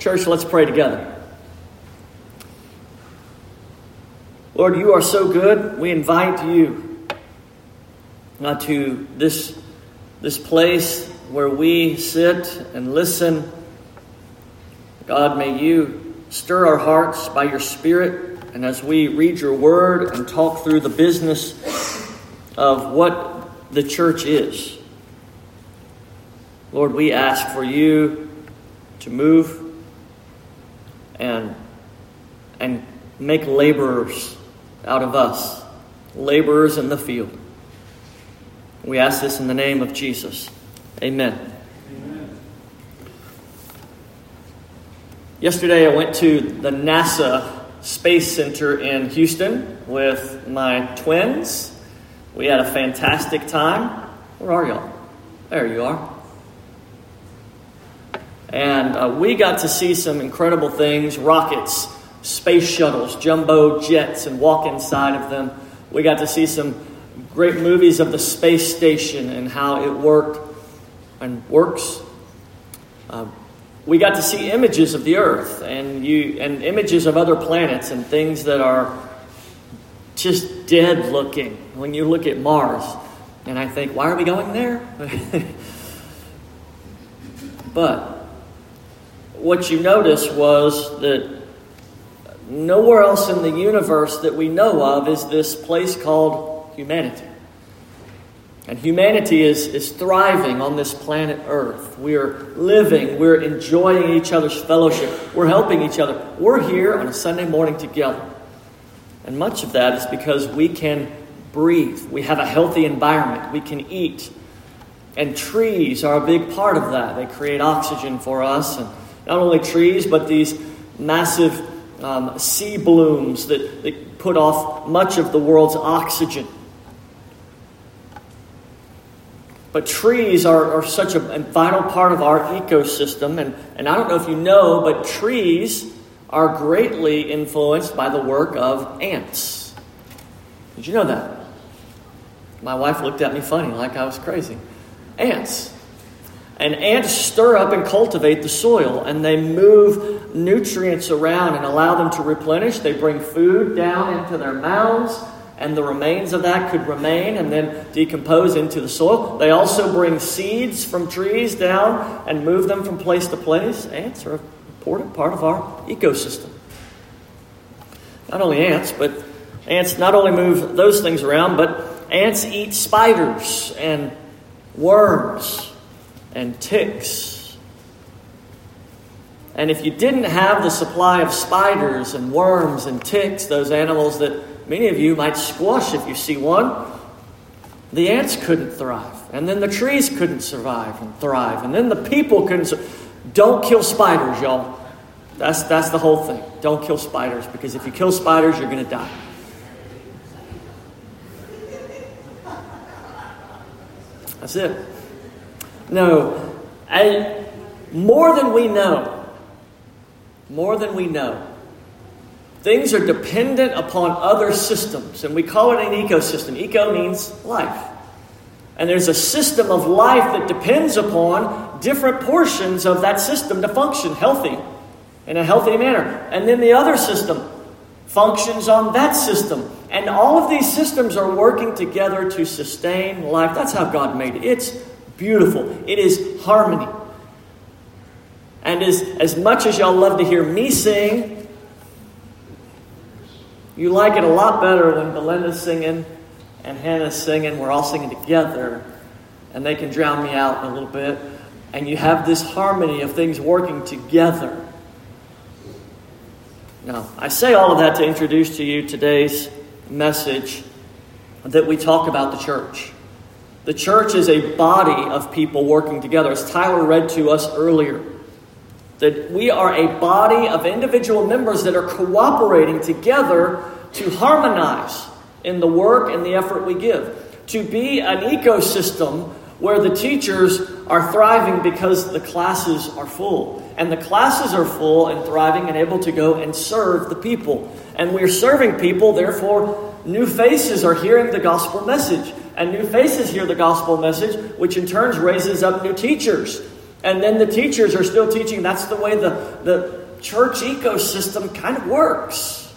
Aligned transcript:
Church, 0.00 0.26
let's 0.26 0.46
pray 0.46 0.64
together. 0.64 1.14
Lord, 4.54 4.78
you 4.78 4.94
are 4.94 5.02
so 5.02 5.30
good. 5.30 5.78
We 5.78 5.90
invite 5.90 6.42
you 6.46 7.06
uh, 8.42 8.54
to 8.60 9.06
this, 9.18 9.60
this 10.22 10.38
place 10.38 11.06
where 11.30 11.50
we 11.50 11.98
sit 11.98 12.46
and 12.72 12.94
listen. 12.94 13.52
God, 15.06 15.36
may 15.36 15.62
you 15.62 16.14
stir 16.30 16.66
our 16.66 16.78
hearts 16.78 17.28
by 17.28 17.44
your 17.44 17.60
Spirit, 17.60 18.42
and 18.54 18.64
as 18.64 18.82
we 18.82 19.08
read 19.08 19.38
your 19.38 19.54
word 19.54 20.14
and 20.14 20.26
talk 20.26 20.64
through 20.64 20.80
the 20.80 20.88
business 20.88 21.52
of 22.56 22.92
what 22.92 23.70
the 23.70 23.82
church 23.82 24.24
is. 24.24 24.78
Lord, 26.72 26.94
we 26.94 27.12
ask 27.12 27.48
for 27.48 27.62
you 27.62 28.30
to 29.00 29.10
move 29.10 29.66
and, 31.20 31.54
and 32.58 32.84
make 33.20 33.46
laborers 33.46 34.36
out 34.84 35.02
of 35.02 35.14
us, 35.14 35.62
laborers 36.16 36.78
in 36.78 36.88
the 36.88 36.98
field. 36.98 37.30
We 38.82 38.98
ask 38.98 39.20
this 39.20 39.38
in 39.38 39.46
the 39.46 39.54
name 39.54 39.82
of 39.82 39.92
Jesus. 39.92 40.50
Amen. 41.02 41.52
Amen. 41.90 42.38
Yesterday, 45.40 45.90
I 45.90 45.94
went 45.94 46.14
to 46.16 46.40
the 46.40 46.70
NASA 46.70 47.58
Space 47.82 48.34
Center 48.34 48.78
in 48.78 49.10
Houston 49.10 49.86
with 49.86 50.48
my 50.48 50.86
twins. 50.96 51.78
We 52.34 52.46
had 52.46 52.60
a 52.60 52.70
fantastic 52.72 53.46
time. 53.46 54.08
Where 54.38 54.52
are 54.52 54.66
y'all? 54.66 54.92
There 55.50 55.66
you 55.66 55.84
are. 55.84 56.09
And 58.50 58.96
uh, 58.96 59.08
we 59.16 59.36
got 59.36 59.60
to 59.60 59.68
see 59.68 59.94
some 59.94 60.20
incredible 60.20 60.70
things 60.70 61.16
rockets, 61.18 61.88
space 62.22 62.68
shuttles, 62.68 63.16
jumbo 63.16 63.80
jets, 63.80 64.26
and 64.26 64.40
walk 64.40 64.66
inside 64.66 65.20
of 65.20 65.30
them. 65.30 65.52
We 65.90 66.02
got 66.02 66.18
to 66.18 66.26
see 66.26 66.46
some 66.46 66.74
great 67.32 67.56
movies 67.56 68.00
of 68.00 68.10
the 68.10 68.18
space 68.18 68.76
station 68.76 69.28
and 69.28 69.48
how 69.48 69.84
it 69.84 69.92
worked 69.92 70.40
and 71.20 71.48
works. 71.48 72.00
Uh, 73.08 73.26
we 73.86 73.98
got 73.98 74.16
to 74.16 74.22
see 74.22 74.50
images 74.50 74.94
of 74.94 75.04
the 75.04 75.16
Earth 75.16 75.62
and 75.62 76.04
you 76.04 76.40
and 76.40 76.62
images 76.62 77.06
of 77.06 77.16
other 77.16 77.36
planets 77.36 77.90
and 77.90 78.04
things 78.04 78.44
that 78.44 78.60
are 78.60 79.08
just 80.16 80.66
dead 80.66 81.12
looking. 81.12 81.56
When 81.74 81.94
you 81.94 82.04
look 82.04 82.26
at 82.26 82.38
Mars, 82.38 82.84
and 83.46 83.58
I 83.58 83.68
think, 83.68 83.94
why 83.94 84.10
are 84.10 84.16
we 84.16 84.24
going 84.24 84.52
there? 84.52 84.80
but 87.74 88.19
what 89.40 89.70
you 89.70 89.80
notice 89.80 90.30
was 90.30 91.00
that 91.00 91.40
nowhere 92.48 93.02
else 93.02 93.28
in 93.28 93.42
the 93.42 93.50
universe 93.50 94.18
that 94.18 94.34
we 94.34 94.48
know 94.48 94.82
of 94.82 95.08
is 95.08 95.26
this 95.28 95.54
place 95.54 96.00
called 96.00 96.72
humanity. 96.74 97.24
And 98.66 98.78
humanity 98.78 99.42
is, 99.42 99.66
is 99.66 99.90
thriving 99.90 100.60
on 100.60 100.76
this 100.76 100.94
planet 100.94 101.40
Earth. 101.46 101.98
We're 101.98 102.38
living, 102.56 103.18
we're 103.18 103.40
enjoying 103.40 104.12
each 104.12 104.32
other's 104.32 104.60
fellowship, 104.62 105.34
we're 105.34 105.48
helping 105.48 105.82
each 105.82 105.98
other. 105.98 106.24
We're 106.38 106.62
here 106.62 106.98
on 106.98 107.06
a 107.08 107.12
Sunday 107.12 107.48
morning 107.48 107.76
together. 107.78 108.30
And 109.24 109.38
much 109.38 109.64
of 109.64 109.72
that 109.72 109.94
is 109.94 110.06
because 110.06 110.46
we 110.48 110.68
can 110.68 111.10
breathe, 111.52 112.10
we 112.10 112.22
have 112.22 112.38
a 112.38 112.46
healthy 112.46 112.84
environment, 112.84 113.52
we 113.52 113.60
can 113.60 113.80
eat. 113.90 114.30
And 115.16 115.36
trees 115.36 116.04
are 116.04 116.22
a 116.22 116.24
big 116.24 116.54
part 116.54 116.76
of 116.76 116.92
that. 116.92 117.16
They 117.16 117.26
create 117.26 117.60
oxygen 117.60 118.18
for 118.18 118.42
us 118.42 118.78
and 118.78 118.88
not 119.26 119.38
only 119.38 119.58
trees, 119.58 120.06
but 120.06 120.28
these 120.28 120.58
massive 120.98 121.60
um, 122.02 122.38
sea 122.38 122.76
blooms 122.76 123.46
that, 123.46 123.82
that 123.82 124.18
put 124.18 124.36
off 124.36 124.88
much 124.88 125.18
of 125.18 125.32
the 125.32 125.38
world's 125.38 125.76
oxygen. 125.76 126.46
But 129.72 129.86
trees 129.86 130.46
are, 130.46 130.74
are 130.74 130.84
such 130.84 131.14
a, 131.14 131.34
a 131.34 131.38
vital 131.38 131.82
part 131.82 132.12
of 132.12 132.22
our 132.22 132.40
ecosystem. 132.60 133.38
And, 133.38 133.54
and 133.76 133.88
I 133.88 133.94
don't 133.96 134.08
know 134.08 134.16
if 134.16 134.28
you 134.28 134.36
know, 134.36 134.82
but 134.82 135.06
trees 135.06 135.92
are 136.28 136.56
greatly 136.56 137.30
influenced 137.30 137.96
by 137.96 138.08
the 138.08 138.20
work 138.20 138.56
of 138.56 139.00
ants. 139.00 139.74
Did 140.76 140.86
you 140.86 140.94
know 140.94 141.04
that? 141.04 141.46
My 142.62 142.74
wife 142.74 143.00
looked 143.00 143.20
at 143.20 143.32
me 143.32 143.40
funny, 143.40 143.72
like 143.72 143.96
I 143.96 144.04
was 144.04 144.18
crazy. 144.18 144.58
Ants. 145.18 145.74
And 146.60 146.74
ants 146.74 147.10
stir 147.10 147.56
up 147.56 147.72
and 147.72 147.86
cultivate 147.86 148.42
the 148.42 148.48
soil, 148.50 149.02
and 149.04 149.24
they 149.24 149.40
move 149.40 150.34
nutrients 150.34 151.10
around 151.10 151.54
and 151.56 151.64
allow 151.64 151.94
them 151.94 152.10
to 152.10 152.22
replenish. 152.22 152.80
They 152.80 152.92
bring 152.92 153.18
food 153.18 153.74
down 153.74 154.18
into 154.18 154.36
their 154.36 154.52
mounds, 154.52 155.18
and 155.56 155.74
the 155.74 155.82
remains 155.82 156.34
of 156.34 156.42
that 156.42 156.70
could 156.70 156.86
remain 156.86 157.38
and 157.38 157.50
then 157.50 157.86
decompose 157.92 158.56
into 158.56 158.82
the 158.82 158.90
soil. 158.90 159.38
They 159.38 159.50
also 159.50 159.90
bring 159.90 160.18
seeds 160.18 160.84
from 160.84 161.10
trees 161.10 161.54
down 161.54 162.28
and 162.28 162.44
move 162.44 162.68
them 162.68 162.84
from 162.84 162.98
place 162.98 163.26
to 163.28 163.38
place. 163.38 163.86
Ants 163.86 164.26
are 164.26 164.34
an 164.34 164.40
important 164.80 165.14
part 165.14 165.32
of 165.32 165.42
our 165.42 165.62
ecosystem. 165.88 166.50
Not 168.30 168.42
only 168.42 168.66
ants, 168.66 168.92
but 168.92 169.24
ants 169.66 169.96
not 169.96 170.14
only 170.14 170.32
move 170.32 170.76
those 170.76 171.00
things 171.00 171.22
around, 171.22 171.56
but 171.56 172.10
ants 172.12 172.44
eat 172.44 172.74
spiders 172.74 173.74
and 173.78 174.12
worms 174.74 175.69
and 176.34 176.58
ticks. 176.60 177.56
And 179.54 179.70
if 179.70 179.84
you 179.84 179.90
didn't 179.90 180.24
have 180.24 180.62
the 180.62 180.70
supply 180.70 181.22
of 181.22 181.32
spiders 181.32 182.14
and 182.14 182.32
worms 182.32 182.86
and 182.86 183.04
ticks, 183.04 183.46
those 183.46 183.70
animals 183.70 184.20
that 184.20 184.68
many 184.68 184.88
of 184.88 184.98
you 184.98 185.16
might 185.16 185.36
squash 185.36 185.92
if 185.92 186.06
you 186.06 186.14
see 186.14 186.36
one, 186.36 186.86
the 187.92 188.10
ants 188.10 188.36
couldn't 188.36 188.70
thrive. 188.70 189.16
And 189.32 189.48
then 189.48 189.60
the 189.60 189.68
trees 189.68 190.08
couldn't 190.08 190.40
survive 190.40 191.00
and 191.02 191.16
thrive. 191.18 191.64
And 191.64 191.74
then 191.74 191.88
the 191.88 191.96
people 191.96 192.46
couldn't. 192.46 192.72
Don't 193.34 193.64
kill 193.64 193.82
spiders, 193.82 194.40
y'all. 194.40 194.78
That's, 195.38 195.64
that's 195.64 195.90
the 195.90 195.98
whole 195.98 196.24
thing. 196.24 196.42
Don't 196.60 196.84
kill 196.84 196.98
spiders 196.98 197.46
because 197.46 197.74
if 197.74 197.86
you 197.86 197.92
kill 197.92 198.12
spiders, 198.12 198.58
you're 198.58 198.70
going 198.70 198.84
to 198.84 198.90
die. 198.90 199.10
That's 204.40 204.56
it. 204.56 204.89
No, 205.90 206.56
I, 206.88 207.44
more 207.92 208.36
than 208.36 208.52
we 208.52 208.68
know, 208.68 209.26
more 210.48 210.78
than 210.78 210.94
we 210.94 211.06
know, 211.06 211.46
things 212.62 212.94
are 212.94 213.04
dependent 213.04 213.74
upon 213.74 214.12
other 214.12 214.52
systems, 214.52 215.24
and 215.24 215.34
we 215.34 215.42
call 215.42 215.72
it 215.72 215.80
an 215.80 215.92
ecosystem. 216.06 216.56
Eco 216.56 216.92
means 216.92 217.44
life. 217.44 217.88
And 218.76 218.88
there's 218.88 219.08
a 219.08 219.14
system 219.14 219.70
of 219.70 219.86
life 219.86 220.32
that 220.32 220.48
depends 220.48 220.96
upon 220.96 221.80
different 221.80 222.20
portions 222.22 222.86
of 222.86 223.02
that 223.02 223.20
system 223.20 223.60
to 223.62 223.68
function 223.68 224.14
healthy, 224.14 224.56
in 225.26 225.36
a 225.36 225.44
healthy 225.44 225.76
manner. 225.76 226.02
And 226.30 226.48
then 226.48 226.60
the 226.60 226.72
other 226.72 226.96
system 226.96 227.46
functions 228.06 228.68
on 228.68 228.92
that 228.94 229.12
system. 229.12 229.70
And 229.90 230.08
all 230.08 230.42
of 230.42 230.50
these 230.50 230.72
systems 230.72 231.16
are 231.16 231.34
working 231.34 231.74
together 231.74 232.30
to 232.30 232.46
sustain 232.46 233.24
life. 233.24 233.54
That's 233.54 233.72
how 233.72 233.90
God 233.90 234.16
made 234.16 234.36
it. 234.36 234.44
It's 234.44 234.76
beautiful. 235.20 235.70
It 235.86 236.00
is 236.00 236.42
harmony. 236.42 236.88
And 238.62 238.82
as, 238.82 239.02
as 239.20 239.38
much 239.38 239.66
as 239.66 239.78
y'all 239.78 239.94
love 239.94 240.18
to 240.18 240.24
hear 240.24 240.42
me 240.42 240.70
sing, 240.70 241.46
you 243.76 243.90
like 243.90 244.16
it 244.16 244.24
a 244.24 244.28
lot 244.28 244.60
better 244.60 244.94
when 244.96 245.12
Belinda's 245.12 245.62
singing 245.62 246.04
and 246.64 246.78
Hannah's 246.78 247.14
singing. 247.14 247.58
We're 247.58 247.70
all 247.70 247.84
singing 247.84 248.10
together, 248.10 248.84
and 249.54 249.64
they 249.64 249.74
can 249.76 249.90
drown 249.90 250.24
me 250.24 250.32
out 250.32 250.64
a 250.64 250.68
little 250.68 250.88
bit. 250.88 251.18
And 251.72 251.88
you 251.88 251.96
have 251.96 252.26
this 252.26 252.42
harmony 252.42 253.02
of 253.02 253.12
things 253.12 253.40
working 253.40 253.84
together. 253.84 254.66
Now, 256.84 257.08
I 257.16 257.28
say 257.28 257.54
all 257.54 257.72
of 257.72 257.78
that 257.78 257.96
to 257.96 258.04
introduce 258.04 258.56
to 258.56 258.64
you 258.64 258.88
today's 258.88 259.48
message 259.88 260.64
that 261.44 261.66
we 261.66 261.76
talk 261.76 262.08
about 262.08 262.32
the 262.32 262.38
church. 262.38 262.92
The 263.64 263.74
church 263.74 264.14
is 264.14 264.28
a 264.28 264.56
body 264.56 265.10
of 265.10 265.32
people 265.32 265.66
working 265.66 266.00
together, 266.00 266.32
as 266.32 266.50
Tyler 266.50 266.84
read 266.84 267.10
to 267.10 267.30
us 267.30 267.52
earlier. 267.54 268.02
That 269.00 269.30
we 269.30 269.50
are 269.50 269.74
a 269.74 269.98
body 270.00 270.48
of 270.48 270.66
individual 270.66 271.26
members 271.26 271.64
that 271.64 271.76
are 271.76 271.88
cooperating 271.88 272.80
together 272.80 273.62
to 273.94 274.10
harmonize 274.10 275.06
in 275.44 275.60
the 275.60 275.66
work 275.66 276.12
and 276.12 276.24
the 276.24 276.34
effort 276.34 276.64
we 276.64 276.74
give. 276.74 277.44
To 277.48 277.62
be 277.62 278.00
an 278.00 278.18
ecosystem 278.18 279.28
where 279.58 279.78
the 279.78 279.94
teachers 279.94 280.60
are 280.86 281.12
thriving 281.12 281.62
because 281.62 282.12
the 282.12 282.20
classes 282.20 282.88
are 282.96 283.06
full. 283.06 283.62
And 283.80 283.90
the 283.90 283.96
classes 283.96 284.54
are 284.54 284.64
full 284.64 285.08
and 285.08 285.24
thriving 285.24 285.66
and 285.66 285.76
able 285.76 285.98
to 286.00 286.12
go 286.12 286.34
and 286.34 286.54
serve 286.54 287.08
the 287.08 287.16
people. 287.16 287.76
And 287.96 288.14
we're 288.14 288.28
serving 288.28 288.78
people, 288.78 289.12
therefore, 289.12 289.96
new 290.04 290.26
faces 290.26 290.84
are 290.84 290.94
hearing 290.94 291.32
the 291.32 291.40
gospel 291.40 291.84
message 291.84 292.32
and 292.60 292.72
new 292.72 292.84
faces 292.84 293.30
hear 293.30 293.46
the 293.46 293.54
gospel 293.54 293.96
message, 293.96 294.36
which 294.58 294.76
in 294.76 294.84
turn 294.84 295.18
raises 295.18 295.62
up 295.62 295.82
new 295.82 295.94
teachers. 295.94 296.60
And 297.02 297.22
then 297.22 297.38
the 297.38 297.46
teachers 297.46 297.94
are 297.94 298.04
still 298.04 298.30
teaching. 298.30 298.62
That's 298.62 298.84
the 298.84 298.96
way 298.96 299.16
the, 299.16 299.58
the 299.64 300.06
church 300.20 300.56
ecosystem 300.56 301.54
kind 301.54 301.78
of 301.78 301.86
works. 301.86 302.70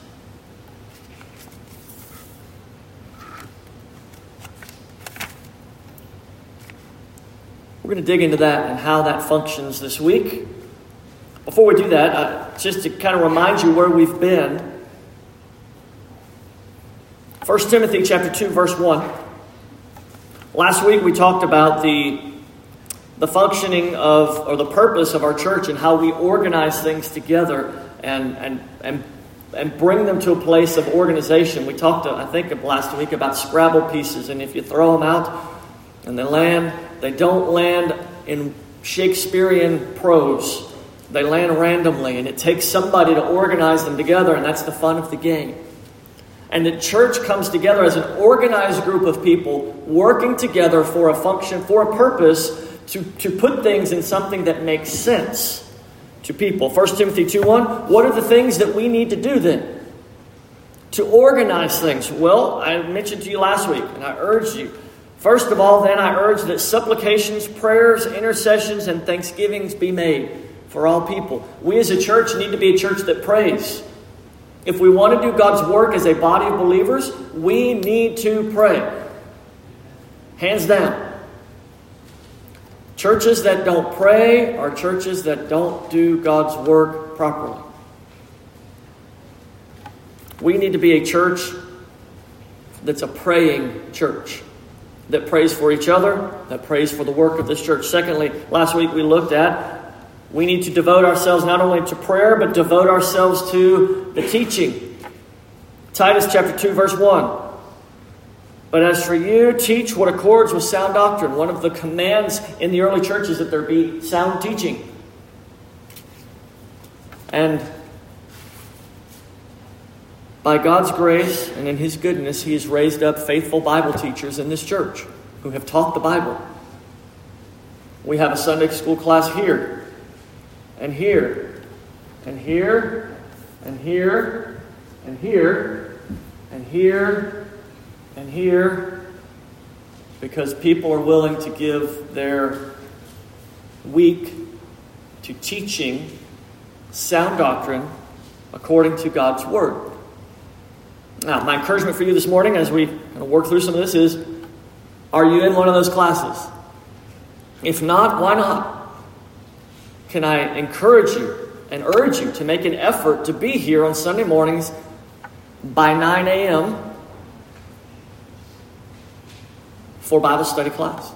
We're 7.84 7.96
going 7.96 8.06
to 8.06 8.10
dig 8.10 8.22
into 8.22 8.38
that 8.38 8.70
and 8.70 8.80
how 8.80 9.02
that 9.02 9.24
functions 9.24 9.82
this 9.82 10.00
week. 10.00 10.48
Before 11.46 11.66
we 11.66 11.76
do 11.76 11.90
that, 11.90 12.16
uh, 12.16 12.58
just 12.58 12.84
to 12.84 12.90
kind 12.90 13.18
of 13.18 13.22
remind 13.22 13.62
you 13.62 13.74
where 13.74 13.90
we've 13.90 14.20
been. 14.20 14.72
1 17.46 17.60
Timothy 17.70 18.04
chapter 18.04 18.30
2 18.30 18.48
verse 18.48 18.78
1. 18.80 19.12
Last 20.54 20.86
week 20.86 21.02
we 21.02 21.12
talked 21.12 21.44
about 21.44 21.84
the 21.84 22.32
the 23.18 23.28
functioning 23.28 23.96
of 23.96 24.48
or 24.48 24.56
the 24.56 24.66
purpose 24.66 25.14
of 25.14 25.24
our 25.24 25.34
church 25.34 25.68
and 25.68 25.78
how 25.78 25.96
we 25.96 26.12
organize 26.12 26.82
things 26.82 27.10
together 27.10 27.90
and 28.02 28.38
and 28.38 28.62
and 28.82 29.04
and 29.54 29.78
bring 29.78 30.06
them 30.06 30.20
to 30.22 30.32
a 30.32 30.40
place 30.40 30.78
of 30.78 30.88
organization. 30.90 31.66
We 31.66 31.74
talked, 31.74 32.08
I 32.08 32.26
think, 32.26 32.64
last 32.64 32.98
week 32.98 33.12
about 33.12 33.38
Scrabble 33.38 33.90
pieces, 33.90 34.30
and 34.30 34.42
if 34.42 34.56
you 34.56 34.62
throw 34.62 34.94
them 34.94 35.04
out 35.04 35.62
and 36.06 36.18
they 36.18 36.24
land, 36.24 36.74
they 37.02 37.12
don't 37.12 37.52
land 37.52 37.94
in 38.26 38.56
Shakespearean 38.82 39.96
prose. 39.96 40.73
They 41.14 41.22
land 41.22 41.60
randomly, 41.60 42.18
and 42.18 42.28
it 42.28 42.40
takes 42.40 42.66
somebody 42.66 43.14
to 43.14 43.24
organize 43.24 43.86
them 43.86 43.98
together, 43.98 44.34
and 44.34 44.44
that's 44.44 44.64
the 44.64 44.72
fun 44.72 44.98
of 44.98 45.12
the 45.12 45.16
game. 45.16 45.56
And 46.50 46.66
the 46.66 46.80
church 46.80 47.22
comes 47.22 47.50
together 47.50 47.84
as 47.84 47.96
an 47.96 48.18
organized 48.18 48.84
group 48.84 49.04
of 49.04 49.24
people 49.24 49.62
working 49.86 50.36
together 50.36 50.84
for 50.84 51.10
a 51.10 51.16
function, 51.16 51.62
for 51.64 51.94
a 51.94 51.96
purpose, 51.96 52.50
to, 52.88 53.04
to 53.20 53.30
put 53.30 53.62
things 53.62 53.92
in 53.92 54.02
something 54.02 54.46
that 54.46 54.64
makes 54.64 54.90
sense 54.90 55.72
to 56.24 56.34
people. 56.34 56.72
1 56.72 56.88
Timothy 56.96 57.26
2 57.26 57.44
1. 57.44 57.90
What 57.90 58.06
are 58.06 58.12
the 58.14 58.22
things 58.22 58.58
that 58.58 58.74
we 58.74 58.88
need 58.88 59.12
to 59.12 59.16
do 59.16 59.38
then? 59.38 59.86
To 60.92 61.06
organize 61.06 61.80
things. 61.80 62.12
Well, 62.12 62.60
I 62.60 62.82
mentioned 62.82 63.22
to 63.24 63.30
you 63.30 63.40
last 63.40 63.70
week, 63.70 63.84
and 63.84 64.04
I 64.04 64.16
urged 64.18 64.56
you. 64.56 64.74
First 65.18 65.52
of 65.52 65.60
all, 65.60 65.84
then, 65.84 66.00
I 66.00 66.16
urge 66.16 66.42
that 66.44 66.60
supplications, 66.60 67.48
prayers, 67.48 68.08
intercessions, 68.08 68.88
and 68.88 69.04
thanksgivings 69.04 69.76
be 69.76 69.92
made 69.92 70.43
for 70.74 70.88
all 70.88 71.08
people. 71.08 71.48
We 71.62 71.78
as 71.78 71.92
a 71.92 72.02
church 72.02 72.36
need 72.36 72.52
to 72.52 72.58
be 72.58 72.74
a 72.74 72.78
church 72.78 73.04
that 73.04 73.22
prays. 73.22 73.84
If 74.66 74.80
we 74.80 74.90
want 74.90 75.22
to 75.22 75.32
do 75.32 75.38
God's 75.38 75.70
work 75.70 75.94
as 75.94 76.08
a 76.08 76.16
body 76.16 76.48
of 76.48 76.60
believers, 76.60 77.16
we 77.34 77.76
need 77.76 78.18
to 78.18 78.52
pray. 78.52 79.08
Hands 80.38 80.66
down. 80.66 81.14
Churches 82.96 83.44
that 83.44 83.66
don't 83.66 83.96
pray 83.96 84.58
are 84.58 84.74
churches 84.74 85.24
that 85.24 85.48
don't 85.48 85.92
do 85.92 86.20
God's 86.24 86.68
work 86.68 87.18
properly. 87.18 87.62
We 90.42 90.58
need 90.58 90.74
to 90.74 90.80
be 90.80 90.94
a 90.94 91.06
church 91.06 91.40
that's 92.84 93.04
a 93.04 93.08
praying 93.08 93.92
church, 93.92 94.42
that 95.10 95.28
prays 95.28 95.54
for 95.54 95.72
each 95.72 95.88
other, 95.88 96.36
that 96.50 96.66
prays 96.66 96.92
for 96.92 97.04
the 97.04 97.12
work 97.12 97.40
of 97.40 97.46
this 97.46 97.64
church. 97.64 97.86
Secondly, 97.86 98.32
last 98.50 98.76
week 98.76 98.92
we 98.92 99.04
looked 99.04 99.34
at 99.34 99.83
we 100.34 100.48
need 100.48 100.64
to 100.64 100.72
devote 100.72 101.06
ourselves 101.06 101.46
not 101.46 101.62
only 101.62 101.86
to 101.88 101.96
prayer, 101.96 102.36
but 102.36 102.54
devote 102.54 102.90
ourselves 102.90 103.52
to 103.52 104.12
the 104.16 104.28
teaching. 104.28 104.98
Titus 105.94 106.28
chapter 106.34 106.58
2, 106.58 106.74
verse 106.74 106.98
1. 106.98 107.40
But 108.72 108.82
as 108.82 109.06
for 109.06 109.14
you, 109.14 109.54
teach 109.54 109.96
what 109.96 110.12
accords 110.12 110.52
with 110.52 110.64
sound 110.64 110.96
doctrine. 110.96 111.36
One 111.36 111.50
of 111.50 111.62
the 111.62 111.70
commands 111.70 112.42
in 112.60 112.72
the 112.72 112.82
early 112.82 113.02
church 113.02 113.30
is 113.30 113.38
that 113.38 113.52
there 113.52 113.62
be 113.62 114.02
sound 114.02 114.42
teaching. 114.42 114.90
And 117.32 117.62
by 120.42 120.58
God's 120.58 120.92
grace 120.92 121.50
and 121.50 121.68
in 121.68 121.78
His 121.78 121.96
goodness, 121.96 122.42
He 122.42 122.54
has 122.54 122.66
raised 122.66 123.04
up 123.04 123.20
faithful 123.20 123.62
Bible 123.62 123.94
teachers 123.94 124.40
in 124.40 124.50
this 124.50 124.64
church 124.64 125.06
who 125.44 125.52
have 125.52 125.68
taught 125.68 125.94
the 125.94 126.00
Bible. 126.00 126.42
We 128.04 128.18
have 128.18 128.32
a 128.32 128.38
Sunday 128.38 128.70
school 128.70 128.96
class 128.96 129.32
here, 129.36 129.83
and 130.84 130.92
here, 130.94 131.62
and 132.26 132.38
here, 132.38 133.16
and 133.64 133.80
here, 133.80 134.62
and 135.06 135.18
here, 135.18 136.02
and 136.52 136.68
here, 136.68 137.48
and 138.18 138.30
here 138.30 139.06
because 140.20 140.54
people 140.54 140.92
are 140.92 141.00
willing 141.00 141.42
to 141.42 141.50
give 141.52 142.14
their 142.14 142.72
week 143.86 144.34
to 145.22 145.34
teaching 145.36 146.18
sound 146.92 147.38
doctrine 147.38 147.88
according 148.52 148.98
to 148.98 149.10
God's 149.10 149.46
Word. 149.46 149.90
Now, 151.24 151.46
my 151.46 151.60
encouragement 151.60 151.96
for 151.96 152.04
you 152.04 152.14
this 152.14 152.28
morning 152.28 152.58
as 152.58 152.72
we 152.72 152.88
work 153.16 153.48
through 153.48 153.62
some 153.62 153.74
of 153.74 153.80
this 153.80 153.96
is 153.96 154.26
are 155.14 155.26
you 155.26 155.46
in 155.46 155.56
one 155.56 155.70
of 155.70 155.74
those 155.76 155.88
classes? 155.88 156.52
If 157.64 157.82
not, 157.82 158.22
why 158.22 158.34
not? 158.34 158.73
Can 160.14 160.24
I 160.24 160.60
encourage 160.60 161.16
you 161.16 161.50
and 161.72 161.84
urge 161.84 162.20
you 162.20 162.32
to 162.34 162.46
make 162.46 162.66
an 162.66 162.76
effort 162.76 163.26
to 163.26 163.34
be 163.34 163.54
here 163.54 163.84
on 163.84 163.96
Sunday 163.96 164.24
mornings 164.24 164.72
by 165.64 165.96
9 165.96 166.28
a.m. 166.28 166.78
for 170.02 170.20
Bible 170.20 170.46
study 170.46 170.70
class. 170.70 171.12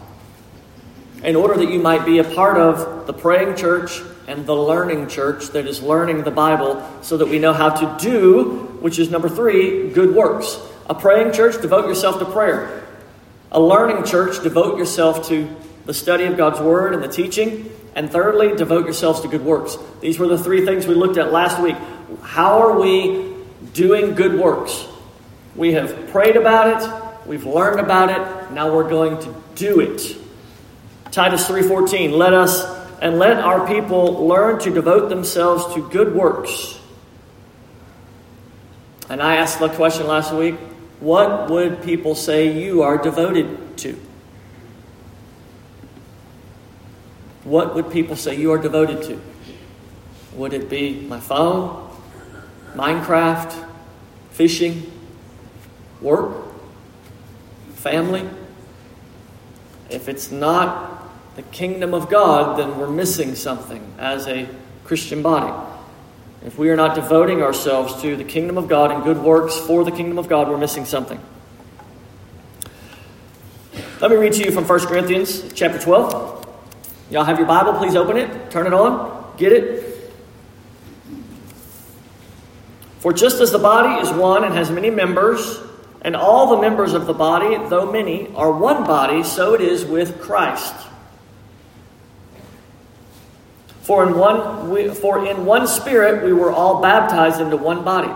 In 1.23 1.35
order 1.35 1.55
that 1.57 1.69
you 1.69 1.77
might 1.77 2.07
be 2.07 2.17
a 2.17 2.23
part 2.23 2.57
of 2.57 3.05
the 3.05 3.13
praying 3.13 3.55
church 3.55 4.01
and 4.27 4.47
the 4.47 4.55
learning 4.55 5.09
church 5.09 5.49
that 5.49 5.67
is 5.67 5.83
learning 5.83 6.23
the 6.23 6.31
Bible 6.31 6.83
so 7.03 7.17
that 7.17 7.27
we 7.27 7.38
know 7.38 7.53
how 7.53 7.69
to 7.69 8.03
do, 8.03 8.79
which 8.81 8.97
is 8.97 9.11
number 9.11 9.29
three, 9.29 9.91
good 9.91 10.15
works. 10.15 10.57
A 10.89 10.95
praying 10.95 11.33
church, 11.33 11.61
devote 11.61 11.88
yourself 11.88 12.17
to 12.17 12.25
prayer. 12.25 12.83
A 13.51 13.59
learning 13.61 14.05
church, 14.05 14.41
devote 14.41 14.79
yourself 14.79 15.27
to 15.27 15.55
the 15.88 15.94
study 15.95 16.25
of 16.25 16.38
God's 16.38 16.60
Word 16.60 16.94
and 16.94 17.01
the 17.01 17.07
teaching. 17.07 17.72
And 17.95 18.12
thirdly, 18.12 18.56
devote 18.56 18.86
yourselves 18.86 19.22
to 19.22 19.28
good 19.28 19.44
works. 19.44 19.75
These 20.01 20.19
were 20.19 20.28
the 20.28 20.38
three 20.38 20.63
things 20.63 20.86
we 20.86 20.94
looked 20.94 21.18
at 21.18 21.31
last 21.31 21.60
week. 21.60 21.75
How 22.22 22.60
are 22.62 22.80
we 22.80 23.34
doing 23.74 24.13
good 24.13 24.39
works? 24.39 24.86
We 25.56 25.74
have 25.74 26.12
prayed 26.12 26.36
about 26.36 26.68
it, 26.80 27.07
We've 27.28 27.45
learned 27.45 27.81
about 27.81 28.10
it. 28.10 28.51
Now 28.54 28.74
we're 28.74 28.89
going 28.89 29.19
to 29.19 29.36
do 29.56 29.81
it. 29.81 30.16
Titus 31.12 31.45
3:14 31.48 32.13
Let 32.13 32.33
us 32.33 32.66
and 33.01 33.19
let 33.19 33.38
our 33.38 33.68
people 33.68 34.28
learn 34.28 34.60
to 34.60 34.72
devote 34.72 35.10
themselves 35.10 35.74
to 35.75 35.88
good 35.90 36.16
works. 36.16 36.80
And 39.09 39.21
I 39.21 39.35
asked 39.35 39.59
the 39.59 39.69
question 39.69 40.07
last 40.07 40.33
week, 40.33 40.56
what 41.00 41.50
would 41.50 41.83
people 41.83 42.16
say 42.16 42.59
you 42.59 42.81
are 42.83 42.97
devoted 42.97 43.78
to? 43.80 44.00
What 47.47 47.75
would 47.75 47.92
people 47.92 48.16
say 48.16 48.35
you 48.35 48.51
are 48.51 48.57
devoted 48.57 49.04
to? 49.04 49.21
Would 50.33 50.54
it 50.54 50.69
be 50.69 51.01
my 51.01 51.19
phone, 51.19 51.89
Minecraft, 52.75 53.66
fishing, 54.31 54.92
work? 56.01 56.47
family. 57.77 58.27
If 59.89 60.09
it's 60.09 60.31
not 60.31 61.01
the 61.35 61.42
kingdom 61.44 61.94
of 61.94 62.09
God, 62.09 62.59
then 62.59 62.77
we're 62.77 62.89
missing 62.89 63.35
something 63.35 63.94
as 63.97 64.27
a 64.27 64.47
Christian 64.83 65.21
body. 65.21 65.54
If 66.45 66.57
we 66.57 66.69
are 66.69 66.75
not 66.75 66.95
devoting 66.95 67.42
ourselves 67.42 68.01
to 68.01 68.16
the 68.16 68.23
kingdom 68.23 68.57
of 68.57 68.68
God 68.68 68.92
and 68.92 69.04
good 69.04 69.19
works 69.19 69.57
for 69.57 69.83
the 69.83 69.92
kingdom 69.92 70.18
of 70.18 70.27
God, 70.27 70.49
we're 70.49 70.57
missing 70.57 70.85
something. 70.85 71.19
Let 74.01 74.11
me 74.11 74.18
read 74.18 74.33
to 74.33 74.44
you 74.44 74.51
from 74.51 74.66
1 74.68 74.80
Corinthians 74.81 75.54
chapter 75.54 75.80
12. 75.80 76.27
Y'all 77.09 77.23
have 77.23 77.37
your 77.37 77.47
Bible? 77.47 77.73
Please 77.73 77.95
open 77.95 78.18
it, 78.18 78.52
turn 78.52 78.68
it 78.68 78.73
on, 78.73 79.35
get 79.37 79.54
it. 79.54 80.11
For 82.99 83.14
just 83.14 83.40
as 83.40 83.52
the 83.52 83.59
body 83.59 84.02
is 84.02 84.11
one 84.11 84.44
and 84.44 84.54
has 84.54 84.69
many 84.69 84.90
members, 84.90 85.59
and 86.02 86.16
all 86.16 86.56
the 86.56 86.61
members 86.61 86.94
of 86.94 87.06
the 87.06 87.14
body, 87.14 87.57
though 87.69 87.92
many, 87.92 88.33
are 88.35 88.52
one 88.52 88.83
body, 88.83 89.23
so 89.23 89.54
it 89.54 89.61
is 89.61 89.85
with 89.85 90.21
Christ. 90.21 90.73
For 93.81 94.06
in 94.06 94.18
one, 94.18 94.69
we, 94.69 94.90
for 94.90 95.26
in 95.26 95.45
one 95.45 95.66
spirit 95.66 96.26
we 96.26 96.33
were 96.33 96.52
all 96.52 96.81
baptized 96.81 97.40
into 97.40 97.56
one 97.56 97.85
body. 97.85 98.11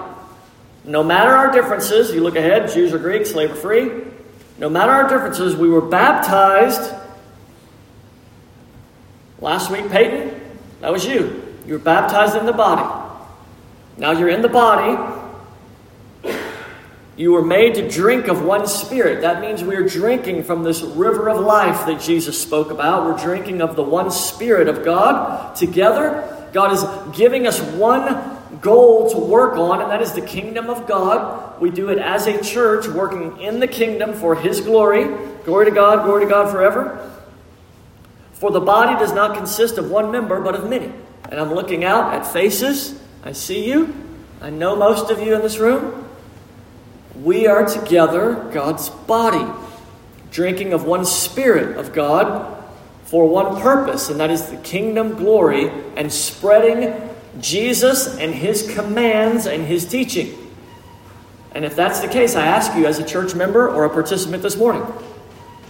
No 0.83 1.03
matter 1.03 1.31
our 1.31 1.51
differences, 1.51 2.11
you 2.11 2.21
look 2.21 2.35
ahead, 2.35 2.71
Jews 2.73 2.91
or 2.91 2.97
Greeks, 2.97 3.31
slave 3.31 3.51
or 3.51 3.55
free, 3.55 4.03
no 4.57 4.69
matter 4.69 4.91
our 4.91 5.07
differences, 5.07 5.55
we 5.55 5.69
were 5.69 5.81
baptized. 5.81 6.93
Last 9.41 9.71
week, 9.71 9.89
Peyton, 9.89 10.39
that 10.81 10.91
was 10.91 11.03
you. 11.05 11.43
You 11.65 11.73
were 11.73 11.79
baptized 11.79 12.35
in 12.35 12.45
the 12.45 12.53
body. 12.53 12.87
Now 13.97 14.11
you're 14.11 14.29
in 14.29 14.41
the 14.41 14.49
body, 14.49 14.97
You 17.17 17.33
were 17.33 17.43
made 17.43 17.75
to 17.75 17.87
drink 17.87 18.27
of 18.29 18.43
one 18.43 18.65
spirit. 18.65 19.21
That 19.21 19.41
means 19.41 19.63
we're 19.63 19.87
drinking 19.87 20.43
from 20.43 20.63
this 20.63 20.81
river 20.81 21.29
of 21.29 21.39
life 21.39 21.85
that 21.85 22.01
Jesus 22.01 22.41
spoke 22.41 22.71
about. 22.71 23.05
We're 23.05 23.23
drinking 23.23 23.61
of 23.61 23.75
the 23.75 23.83
one 23.83 24.09
spirit 24.11 24.67
of 24.67 24.85
God 24.85 25.55
together. 25.55 26.49
God 26.53 26.71
is 26.71 26.83
giving 27.17 27.45
us 27.45 27.61
one 27.73 28.37
goal 28.61 29.09
to 29.11 29.17
work 29.17 29.57
on, 29.57 29.81
and 29.81 29.91
that 29.91 30.01
is 30.01 30.13
the 30.13 30.21
kingdom 30.21 30.69
of 30.69 30.87
God. 30.87 31.61
We 31.61 31.69
do 31.69 31.89
it 31.89 31.99
as 31.99 32.27
a 32.27 32.41
church, 32.41 32.87
working 32.87 33.39
in 33.39 33.59
the 33.59 33.67
kingdom 33.67 34.13
for 34.13 34.33
His 34.33 34.61
glory. 34.61 35.03
Glory 35.43 35.65
to 35.65 35.71
God, 35.71 36.05
glory 36.05 36.25
to 36.25 36.29
God 36.29 36.51
forever. 36.51 37.07
For 38.41 38.49
the 38.49 38.59
body 38.59 38.97
does 38.97 39.13
not 39.13 39.37
consist 39.37 39.77
of 39.77 39.91
one 39.91 40.09
member, 40.09 40.41
but 40.41 40.55
of 40.55 40.67
many. 40.67 40.91
And 41.29 41.39
I'm 41.39 41.53
looking 41.53 41.83
out 41.83 42.15
at 42.15 42.25
faces. 42.25 42.99
I 43.23 43.33
see 43.33 43.69
you. 43.69 43.93
I 44.41 44.49
know 44.49 44.75
most 44.75 45.11
of 45.11 45.19
you 45.19 45.35
in 45.35 45.43
this 45.43 45.59
room. 45.59 46.09
We 47.21 47.45
are 47.45 47.67
together, 47.67 48.49
God's 48.51 48.89
body, 48.89 49.45
drinking 50.31 50.73
of 50.73 50.85
one 50.85 51.05
Spirit 51.05 51.77
of 51.77 51.93
God 51.93 52.63
for 53.03 53.29
one 53.29 53.61
purpose, 53.61 54.09
and 54.09 54.19
that 54.19 54.31
is 54.31 54.47
the 54.49 54.57
kingdom 54.57 55.17
glory 55.17 55.69
and 55.95 56.11
spreading 56.11 57.09
Jesus 57.39 58.17
and 58.17 58.33
his 58.33 58.73
commands 58.73 59.45
and 59.45 59.67
his 59.67 59.85
teaching. 59.85 60.35
And 61.53 61.63
if 61.63 61.75
that's 61.75 61.99
the 61.99 62.07
case, 62.07 62.35
I 62.35 62.47
ask 62.47 62.75
you 62.75 62.87
as 62.87 62.97
a 62.97 63.05
church 63.05 63.35
member 63.35 63.69
or 63.69 63.85
a 63.85 63.89
participant 63.91 64.41
this 64.41 64.57
morning 64.57 64.81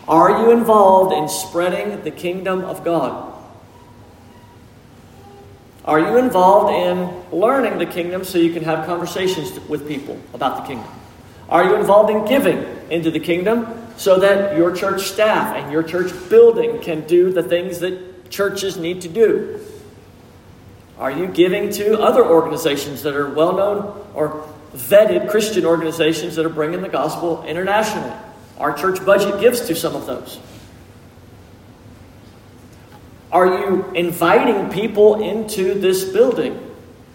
are 0.07 0.43
you 0.43 0.51
involved 0.51 1.13
in 1.13 1.29
spreading 1.29 2.03
the 2.03 2.11
kingdom 2.11 2.63
of 2.63 2.83
God? 2.83 3.31
Are 5.85 5.99
you 5.99 6.17
involved 6.17 6.73
in 6.73 7.39
learning 7.39 7.79
the 7.79 7.85
kingdom 7.85 8.23
so 8.23 8.37
you 8.37 8.53
can 8.53 8.63
have 8.63 8.85
conversations 8.85 9.59
with 9.67 9.87
people 9.87 10.19
about 10.33 10.57
the 10.57 10.67
kingdom? 10.67 10.89
Are 11.49 11.63
you 11.63 11.75
involved 11.75 12.11
in 12.11 12.25
giving 12.25 12.63
into 12.89 13.09
the 13.11 13.19
kingdom 13.19 13.67
so 13.97 14.19
that 14.19 14.57
your 14.57 14.75
church 14.75 15.03
staff 15.03 15.55
and 15.55 15.71
your 15.71 15.83
church 15.83 16.11
building 16.29 16.79
can 16.81 17.05
do 17.07 17.31
the 17.31 17.43
things 17.43 17.79
that 17.79 18.29
churches 18.29 18.77
need 18.77 19.01
to 19.01 19.07
do? 19.07 19.59
Are 20.97 21.11
you 21.11 21.27
giving 21.27 21.71
to 21.71 21.99
other 21.99 22.23
organizations 22.23 23.01
that 23.03 23.15
are 23.15 23.29
well 23.29 23.53
known 23.53 24.07
or 24.13 24.47
vetted 24.73 25.31
Christian 25.31 25.65
organizations 25.65 26.35
that 26.35 26.45
are 26.45 26.49
bringing 26.49 26.81
the 26.81 26.89
gospel 26.89 27.43
internationally? 27.43 28.13
Our 28.61 28.73
church 28.73 29.03
budget 29.03 29.41
gives 29.41 29.61
to 29.61 29.75
some 29.75 29.95
of 29.95 30.05
those. 30.05 30.39
Are 33.31 33.47
you 33.47 33.89
inviting 33.95 34.69
people 34.69 35.19
into 35.19 35.73
this 35.73 36.03
building 36.03 36.59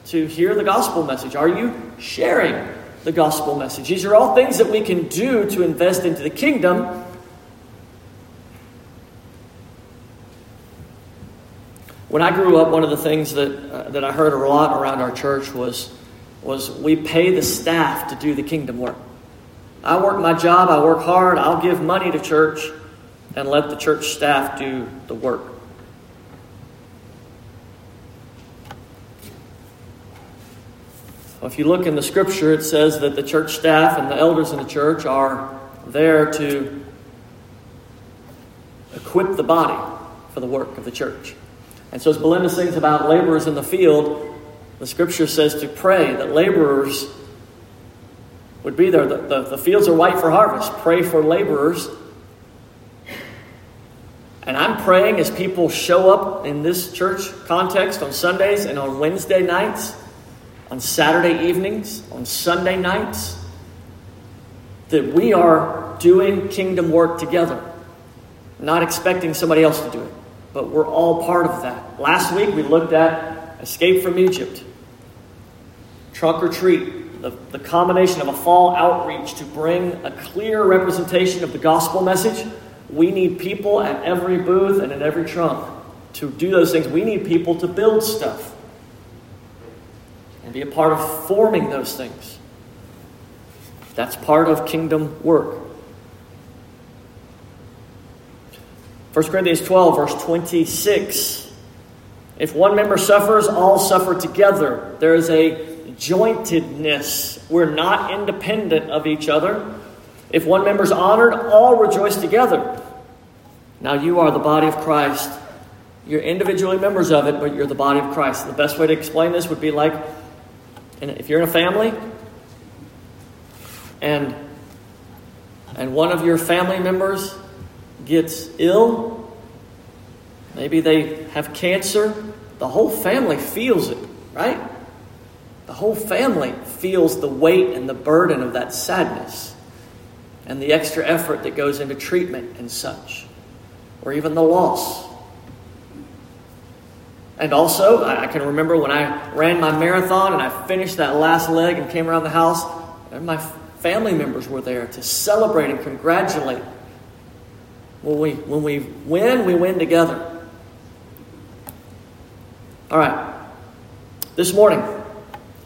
to 0.06 0.26
hear 0.26 0.56
the 0.56 0.64
gospel 0.64 1.04
message? 1.04 1.36
Are 1.36 1.48
you 1.48 1.72
sharing 2.00 2.66
the 3.04 3.12
gospel 3.12 3.54
message? 3.54 3.86
These 3.86 4.04
are 4.04 4.16
all 4.16 4.34
things 4.34 4.58
that 4.58 4.68
we 4.68 4.80
can 4.80 5.06
do 5.06 5.48
to 5.50 5.62
invest 5.62 6.04
into 6.04 6.24
the 6.24 6.30
kingdom. 6.30 7.04
When 12.08 12.22
I 12.22 12.34
grew 12.34 12.56
up, 12.56 12.70
one 12.70 12.82
of 12.82 12.90
the 12.90 12.96
things 12.96 13.34
that, 13.34 13.72
uh, 13.72 13.90
that 13.90 14.02
I 14.02 14.10
heard 14.10 14.32
a 14.32 14.36
lot 14.36 14.82
around 14.82 15.00
our 15.00 15.12
church 15.12 15.52
was, 15.54 15.94
was 16.42 16.72
we 16.72 16.96
pay 16.96 17.32
the 17.36 17.42
staff 17.42 18.08
to 18.08 18.16
do 18.16 18.34
the 18.34 18.42
kingdom 18.42 18.78
work. 18.78 18.96
I 19.86 20.02
work 20.02 20.18
my 20.18 20.32
job, 20.32 20.68
I 20.68 20.82
work 20.82 21.02
hard, 21.02 21.38
I'll 21.38 21.62
give 21.62 21.80
money 21.80 22.10
to 22.10 22.18
church 22.18 22.70
and 23.36 23.48
let 23.48 23.70
the 23.70 23.76
church 23.76 24.08
staff 24.08 24.58
do 24.58 24.88
the 25.06 25.14
work. 25.14 25.42
If 31.40 31.56
you 31.56 31.66
look 31.66 31.86
in 31.86 31.94
the 31.94 32.02
scripture, 32.02 32.52
it 32.52 32.64
says 32.64 32.98
that 32.98 33.14
the 33.14 33.22
church 33.22 33.54
staff 33.54 33.96
and 33.96 34.10
the 34.10 34.16
elders 34.16 34.50
in 34.50 34.58
the 34.58 34.64
church 34.64 35.06
are 35.06 35.60
there 35.86 36.32
to 36.32 36.84
equip 38.96 39.36
the 39.36 39.44
body 39.44 39.96
for 40.34 40.40
the 40.40 40.48
work 40.48 40.76
of 40.78 40.84
the 40.84 40.90
church. 40.90 41.36
And 41.92 42.02
so, 42.02 42.10
as 42.10 42.18
Belinda 42.18 42.50
sings 42.50 42.74
about 42.74 43.08
laborers 43.08 43.46
in 43.46 43.54
the 43.54 43.62
field, 43.62 44.34
the 44.80 44.86
scripture 44.88 45.28
says 45.28 45.60
to 45.60 45.68
pray 45.68 46.16
that 46.16 46.32
laborers 46.32 47.06
would 48.66 48.76
be 48.76 48.90
there. 48.90 49.06
The, 49.06 49.18
the, 49.18 49.42
the 49.42 49.58
fields 49.58 49.87
are 49.87 49.94
white 49.94 50.18
for 50.18 50.28
harvest. 50.28 50.73
Pray 50.78 51.00
for 51.04 51.23
laborers. 51.23 51.88
And 54.42 54.56
I'm 54.56 54.82
praying 54.82 55.20
as 55.20 55.30
people 55.30 55.68
show 55.68 56.12
up 56.12 56.46
in 56.46 56.64
this 56.64 56.90
church 56.92 57.20
context 57.46 58.02
on 58.02 58.12
Sundays 58.12 58.64
and 58.64 58.76
on 58.76 58.99
Wednesday 58.99 59.40
nights, 59.40 59.94
on 60.68 60.80
Saturday 60.80 61.49
evenings, 61.49 62.02
on 62.11 62.26
Sunday 62.26 62.76
nights, 62.76 63.38
that 64.88 65.14
we 65.14 65.32
are 65.32 65.96
doing 66.00 66.49
kingdom 66.49 66.90
work 66.90 67.20
together. 67.20 67.62
Not 68.58 68.82
expecting 68.82 69.32
somebody 69.32 69.62
else 69.62 69.80
to 69.80 69.90
do 69.92 70.02
it, 70.02 70.12
but 70.52 70.70
we're 70.70 70.88
all 70.88 71.25
part 71.25 71.46
of 71.46 71.62
that. 71.62 72.00
Last 72.00 72.35
week 72.35 72.52
we 72.52 72.64
looked 72.64 72.92
at 72.92 73.61
Escape 73.62 74.02
from 74.02 74.18
Egypt, 74.18 74.64
Trunk 76.14 76.42
or 76.42 76.49
Treat, 76.49 77.05
the, 77.20 77.30
the 77.50 77.58
combination 77.58 78.20
of 78.20 78.28
a 78.28 78.32
fall 78.32 78.75
outreach 78.75 79.35
to 79.35 79.44
bring 79.44 79.92
a 80.04 80.11
clear 80.11 80.64
representation 80.64 81.42
of 81.44 81.52
the 81.52 81.58
gospel 81.58 82.02
message. 82.02 82.46
We 82.90 83.11
need 83.11 83.38
people 83.38 83.80
at 83.80 84.04
every 84.04 84.38
booth 84.38 84.82
and 84.82 84.92
in 84.92 85.02
every 85.02 85.25
trunk 85.25 85.68
to 86.14 86.30
do 86.30 86.50
those 86.50 86.73
things. 86.73 86.87
We 86.88 87.04
need 87.04 87.26
people 87.26 87.56
to 87.56 87.66
build 87.66 88.02
stuff 88.02 88.54
and 90.44 90.52
be 90.52 90.62
a 90.62 90.66
part 90.66 90.92
of 90.92 91.26
forming 91.26 91.70
those 91.70 91.96
things. 91.96 92.38
That's 93.94 94.14
part 94.14 94.49
of 94.49 94.66
kingdom 94.66 95.23
work. 95.23 95.66
1 99.12 99.25
Corinthians 99.26 99.62
12, 99.62 99.96
verse 99.96 100.23
26. 100.23 101.50
If 102.38 102.54
one 102.54 102.76
member 102.76 102.99
suffers, 102.99 103.49
all 103.49 103.78
suffer 103.78 104.14
together. 104.14 104.94
There 105.00 105.14
is 105.14 105.30
a 105.30 105.65
jointedness. 105.98 107.48
We're 107.50 107.70
not 107.70 108.12
independent 108.12 108.90
of 108.90 109.06
each 109.06 109.28
other. 109.28 109.74
If 110.30 110.44
one 110.44 110.64
member 110.64 110.82
is 110.82 110.92
honored, 110.92 111.34
all 111.34 111.76
rejoice 111.76 112.16
together. 112.16 112.82
Now 113.80 113.94
you 113.94 114.20
are 114.20 114.30
the 114.30 114.38
body 114.38 114.66
of 114.66 114.76
Christ. 114.78 115.30
You're 116.06 116.20
individually 116.20 116.78
members 116.78 117.10
of 117.10 117.26
it, 117.26 117.40
but 117.40 117.54
you're 117.54 117.66
the 117.66 117.74
body 117.74 118.00
of 118.00 118.14
Christ. 118.14 118.46
The 118.46 118.52
best 118.52 118.78
way 118.78 118.86
to 118.86 118.92
explain 118.92 119.32
this 119.32 119.48
would 119.48 119.60
be 119.60 119.70
like 119.70 119.94
if 121.00 121.28
you're 121.28 121.42
in 121.42 121.48
a 121.48 121.52
family 121.52 121.92
and 124.00 124.34
and 125.76 125.94
one 125.94 126.10
of 126.10 126.24
your 126.24 126.38
family 126.38 126.78
members 126.78 127.34
gets 128.06 128.48
ill, 128.58 129.30
maybe 130.54 130.80
they 130.80 131.24
have 131.24 131.52
cancer, 131.52 132.14
the 132.58 132.68
whole 132.68 132.88
family 132.88 133.36
feels 133.36 133.90
it, 133.90 133.98
right? 134.32 134.58
The 135.66 135.73
whole 135.73 135.94
family 135.94 136.52
feels 136.64 137.20
the 137.20 137.28
weight 137.28 137.75
and 137.75 137.88
the 137.88 137.94
burden 137.94 138.42
of 138.42 138.52
that 138.52 138.73
sadness 138.73 139.54
and 140.46 140.62
the 140.62 140.73
extra 140.73 141.04
effort 141.04 141.42
that 141.42 141.56
goes 141.56 141.80
into 141.80 141.94
treatment 141.94 142.56
and 142.58 142.70
such, 142.70 143.26
or 144.02 144.12
even 144.12 144.35
the 144.35 144.42
loss. 144.42 145.04
And 147.38 147.52
also, 147.52 148.04
I 148.04 148.28
can 148.28 148.42
remember 148.42 148.76
when 148.76 148.90
I 148.90 149.35
ran 149.35 149.61
my 149.61 149.76
marathon 149.76 150.32
and 150.32 150.40
I 150.40 150.66
finished 150.66 150.99
that 150.99 151.16
last 151.16 151.50
leg 151.50 151.78
and 151.78 151.90
came 151.90 152.08
around 152.08 152.23
the 152.23 152.30
house, 152.30 152.64
and 153.11 153.26
my 153.26 153.37
family 153.80 154.14
members 154.14 154.49
were 154.49 154.61
there 154.61 154.87
to 154.87 155.02
celebrate 155.02 155.70
and 155.70 155.80
congratulate. 155.80 156.62
When 158.02 158.18
we, 158.18 158.32
when 158.32 158.62
we 158.62 158.78
win, 158.78 159.44
we 159.44 159.54
win 159.54 159.78
together. 159.78 160.40
All 162.90 162.99
right. 162.99 163.35
This 164.37 164.54
morning, 164.54 164.80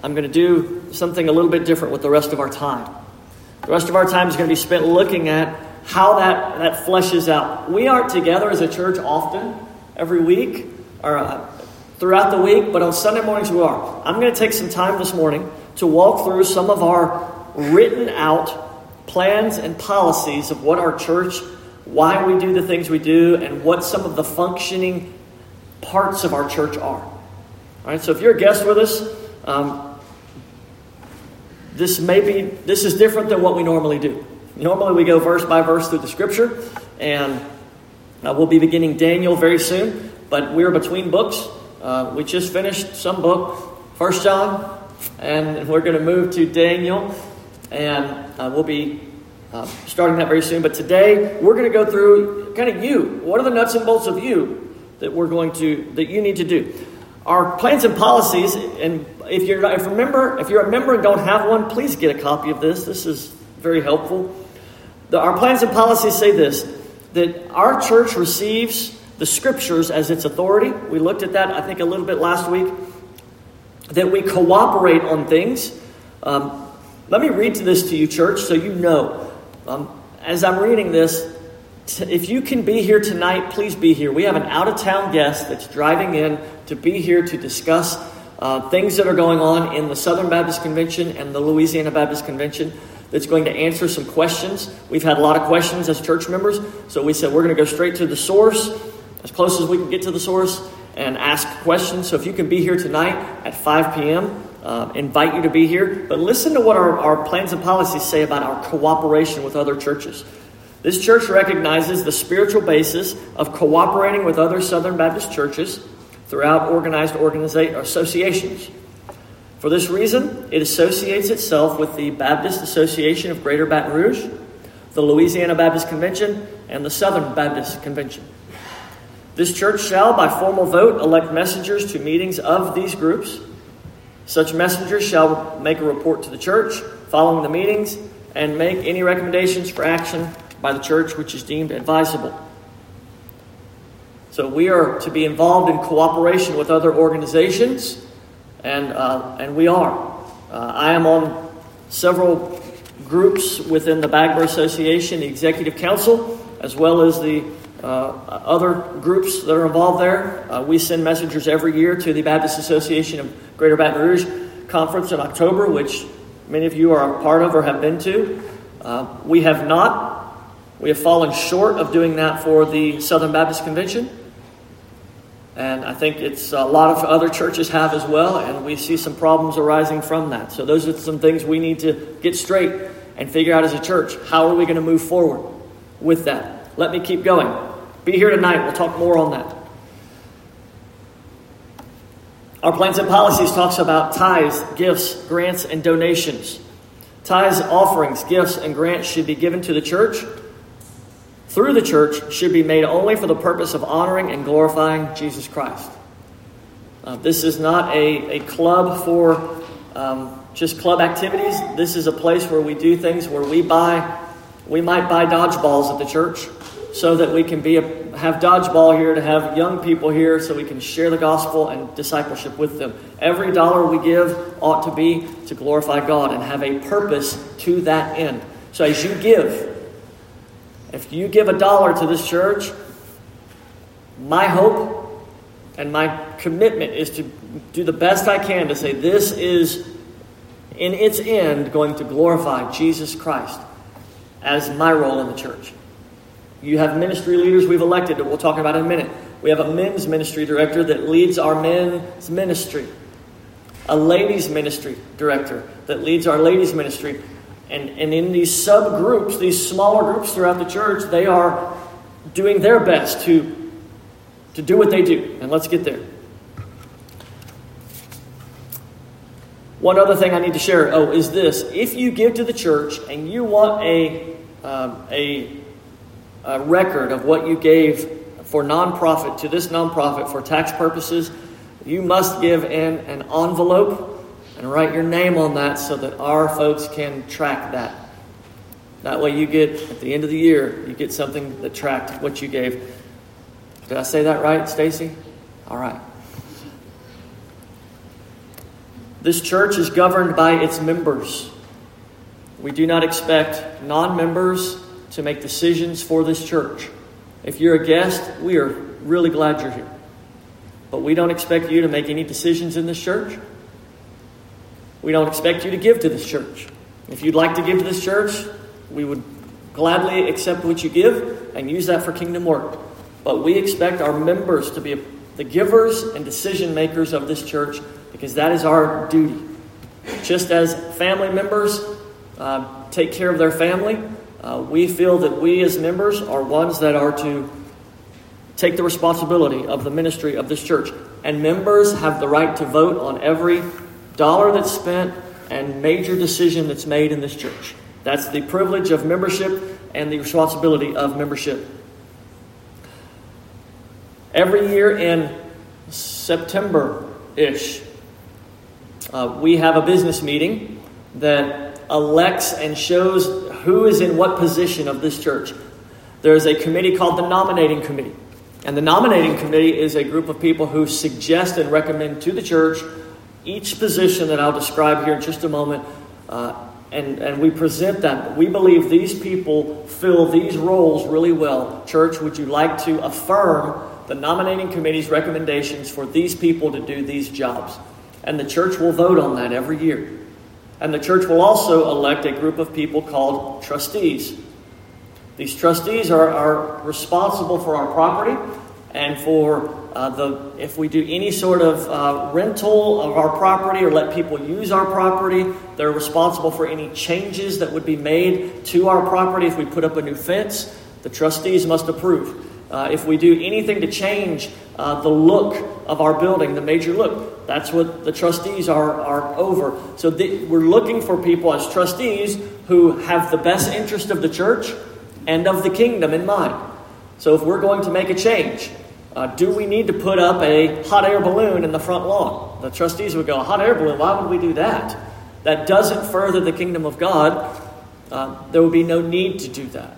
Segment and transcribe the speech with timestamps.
[0.03, 2.95] I'm going to do something a little bit different with the rest of our time.
[3.63, 6.87] The rest of our time is going to be spent looking at how that, that
[6.87, 7.71] fleshes out.
[7.71, 9.55] We aren't together as a church often,
[9.97, 10.67] every week,
[11.03, 11.47] or uh,
[11.99, 14.03] throughout the week, but on Sunday mornings we are.
[14.05, 18.09] I'm going to take some time this morning to walk through some of our written
[18.09, 21.41] out plans and policies of what our church,
[21.85, 25.13] why we do the things we do, and what some of the functioning
[25.81, 27.03] parts of our church are.
[27.03, 27.13] All
[27.85, 29.03] right, so if you're a guest with us,
[29.45, 29.90] um,
[31.81, 34.25] this may be this is different than what we normally do.
[34.55, 36.63] Normally we go verse by verse through the scripture,
[37.01, 37.41] and
[38.23, 40.13] uh, we'll be beginning Daniel very soon.
[40.29, 41.49] But we're between books.
[41.81, 44.79] Uh, we just finished some book, First John,
[45.19, 47.15] and we're going to move to Daniel.
[47.71, 48.05] and
[48.39, 49.01] uh, we'll be
[49.53, 50.61] uh, starting that very soon.
[50.63, 53.21] But today, we're going to go through kind of you.
[53.25, 56.37] What are the nuts and bolts of you that we're going to that you need
[56.37, 56.87] to do?
[57.27, 61.19] Our plans and policies, and if you're if remember if you're a member and don't
[61.19, 62.85] have one, please get a copy of this.
[62.85, 63.27] This is
[63.59, 64.35] very helpful.
[65.11, 66.67] The, our plans and policies say this
[67.13, 70.71] that our church receives the scriptures as its authority.
[70.71, 72.73] We looked at that, I think, a little bit last week.
[73.91, 75.79] That we cooperate on things.
[76.23, 76.69] Um,
[77.09, 79.33] let me read to this to you, church, so you know.
[79.67, 81.37] Um, as I'm reading this,
[81.87, 84.13] if you can be here tonight, please be here.
[84.13, 87.97] We have an out of town guest that's driving in to be here to discuss
[88.39, 92.27] uh, things that are going on in the Southern Baptist Convention and the Louisiana Baptist
[92.27, 92.73] Convention
[93.11, 94.75] that's going to answer some questions.
[94.89, 97.61] We've had a lot of questions as church members, so we said we're going to
[97.61, 98.71] go straight to the source,
[99.23, 102.09] as close as we can get to the source, and ask questions.
[102.09, 105.67] So if you can be here tonight at 5 p.m., uh, invite you to be
[105.67, 106.07] here.
[106.09, 109.77] But listen to what our, our plans and policies say about our cooperation with other
[109.77, 110.25] churches.
[110.83, 115.85] This church recognizes the spiritual basis of cooperating with other Southern Baptist churches
[116.29, 118.71] throughout organized organiza- associations.
[119.59, 124.25] For this reason, it associates itself with the Baptist Association of Greater Baton Rouge,
[124.95, 128.25] the Louisiana Baptist Convention, and the Southern Baptist Convention.
[129.35, 133.39] This church shall, by formal vote, elect messengers to meetings of these groups.
[134.25, 137.99] Such messengers shall make a report to the church following the meetings
[138.35, 140.31] and make any recommendations for action
[140.61, 142.39] by the church which is deemed advisable.
[144.31, 148.05] So we are to be involved in cooperation with other organizations
[148.63, 149.93] and, uh, and we are.
[150.51, 151.51] Uh, I am on
[151.89, 152.63] several
[153.09, 157.45] groups within the Bagler Association, the Executive Council, as well as the
[157.83, 160.51] uh, other groups that are involved there.
[160.53, 164.27] Uh, we send messengers every year to the Baptist Association of Greater Baton Rouge
[164.69, 166.07] conference in October, which
[166.49, 168.43] many of you are a part of or have been to.
[168.81, 170.10] Uh, we have not.
[170.81, 174.09] We have fallen short of doing that for the Southern Baptist Convention.
[175.55, 178.97] And I think it's a lot of other churches have as well, and we see
[178.97, 180.53] some problems arising from that.
[180.53, 182.73] So, those are some things we need to get straight
[183.19, 184.17] and figure out as a church.
[184.29, 185.55] How are we going to move forward
[186.01, 186.79] with that?
[186.79, 187.55] Let me keep going.
[188.07, 188.65] Be here tonight.
[188.65, 189.57] We'll talk more on that.
[192.63, 196.59] Our plans and policies talks about tithes, gifts, grants, and donations.
[197.25, 200.25] Tithes, offerings, gifts, and grants should be given to the church
[201.51, 205.49] through the church should be made only for the purpose of honoring and glorifying Jesus
[205.49, 205.91] Christ.
[207.03, 209.61] Uh, this is not a, a club for
[209.97, 211.59] um, just club activities.
[211.77, 214.21] This is a place where we do things where we buy,
[214.69, 216.47] we might buy dodgeballs at the church
[216.95, 220.55] so that we can be a, have dodgeball here to have young people here so
[220.55, 222.95] we can share the gospel and discipleship with them.
[223.19, 227.81] Every dollar we give ought to be to glorify God and have a purpose to
[227.83, 228.41] that end.
[228.71, 229.70] So as you give,
[230.93, 232.71] if you give a dollar to this church,
[234.27, 235.27] my hope
[235.79, 237.23] and my commitment is to
[237.73, 239.89] do the best I can to say this is,
[240.77, 243.61] in its end, going to glorify Jesus Christ
[244.43, 245.73] as my role in the church.
[246.63, 249.11] You have ministry leaders we've elected that we'll talk about in a minute.
[249.43, 252.87] We have a men's ministry director that leads our men's ministry,
[253.89, 257.23] a ladies' ministry director that leads our ladies' ministry,
[257.71, 261.77] and, and in these subgroups, these smaller groups throughout the church, they are
[262.35, 263.73] doing their best to,
[264.55, 265.39] to do what they do.
[265.41, 266.01] And let's get there.
[269.79, 271.63] One other thing I need to share oh, is this.
[271.73, 275.57] If you give to the church and you want a, um, a,
[276.45, 278.11] a record of what you gave
[278.43, 281.31] for nonprofit to this nonprofit for tax purposes,
[281.87, 284.10] you must give in an envelope
[284.61, 287.95] and write your name on that so that our folks can track that.
[289.03, 292.23] That way, you get, at the end of the year, you get something that tracked
[292.23, 292.95] what you gave.
[293.89, 295.13] Did I say that right, Stacy?
[295.67, 295.99] All right.
[299.23, 301.51] This church is governed by its members.
[302.61, 304.79] We do not expect non members
[305.13, 306.91] to make decisions for this church.
[307.45, 309.91] If you're a guest, we are really glad you're here.
[310.91, 313.39] But we don't expect you to make any decisions in this church.
[315.03, 316.69] We don't expect you to give to this church.
[317.09, 318.45] If you'd like to give to this church,
[318.91, 319.23] we would
[319.73, 322.79] gladly accept what you give and use that for kingdom work.
[323.25, 325.03] But we expect our members to be
[325.37, 327.79] the givers and decision makers of this church
[328.13, 329.43] because that is our duty.
[330.23, 331.81] Just as family members
[332.39, 333.99] uh, take care of their family,
[334.43, 337.51] uh, we feel that we as members are ones that are to
[338.57, 340.91] take the responsibility of the ministry of this church.
[341.25, 343.63] And members have the right to vote on every
[344.17, 345.15] dollar that's spent
[345.51, 347.75] and major decision that's made in this church.
[348.05, 351.67] That's the privilege of membership and the responsibility of membership.
[354.33, 355.37] Every year in
[355.91, 357.83] September ish,
[359.13, 360.83] uh, we have a business meeting
[361.17, 363.27] that elects and shows
[363.63, 365.53] who is in what position of this church.
[366.23, 368.15] There's a committee called the Nominating Committee.
[368.65, 372.43] And the Nominating Committee is a group of people who suggest and recommend to the
[372.43, 372.79] church
[373.45, 375.85] each position that I'll describe here in just a moment.
[376.29, 378.37] Uh, and, and we present that.
[378.37, 381.85] We believe these people fill these roles really well.
[381.87, 387.05] Church, would you like to affirm the nominating committee's recommendations for these people to do
[387.05, 387.79] these jobs?
[388.25, 390.19] And the church will vote on that every year.
[390.81, 394.37] And the church will also elect a group of people called trustees.
[395.37, 398.37] These trustees are, are responsible for our property
[398.93, 403.85] and for uh, the, if we do any sort of uh, rental of our property
[403.85, 408.65] or let people use our property, they're responsible for any changes that would be made
[408.67, 409.47] to our property.
[409.47, 412.47] If we put up a new fence, the trustees must approve.
[412.71, 414.49] Uh, if we do anything to change
[414.79, 419.35] uh, the look of our building, the major look, that's what the trustees are, are
[419.35, 419.81] over.
[419.97, 424.29] So th- we're looking for people as trustees who have the best interest of the
[424.29, 424.73] church
[425.27, 426.55] and of the kingdom in mind.
[427.19, 428.71] So if we're going to make a change,
[429.17, 432.63] uh, do we need to put up a hot air balloon in the front lawn?
[432.63, 434.97] The trustees would go, a hot air balloon, why would we do that?
[435.43, 437.61] That doesn't further the kingdom of God.
[438.11, 439.97] Uh, there would be no need to do that.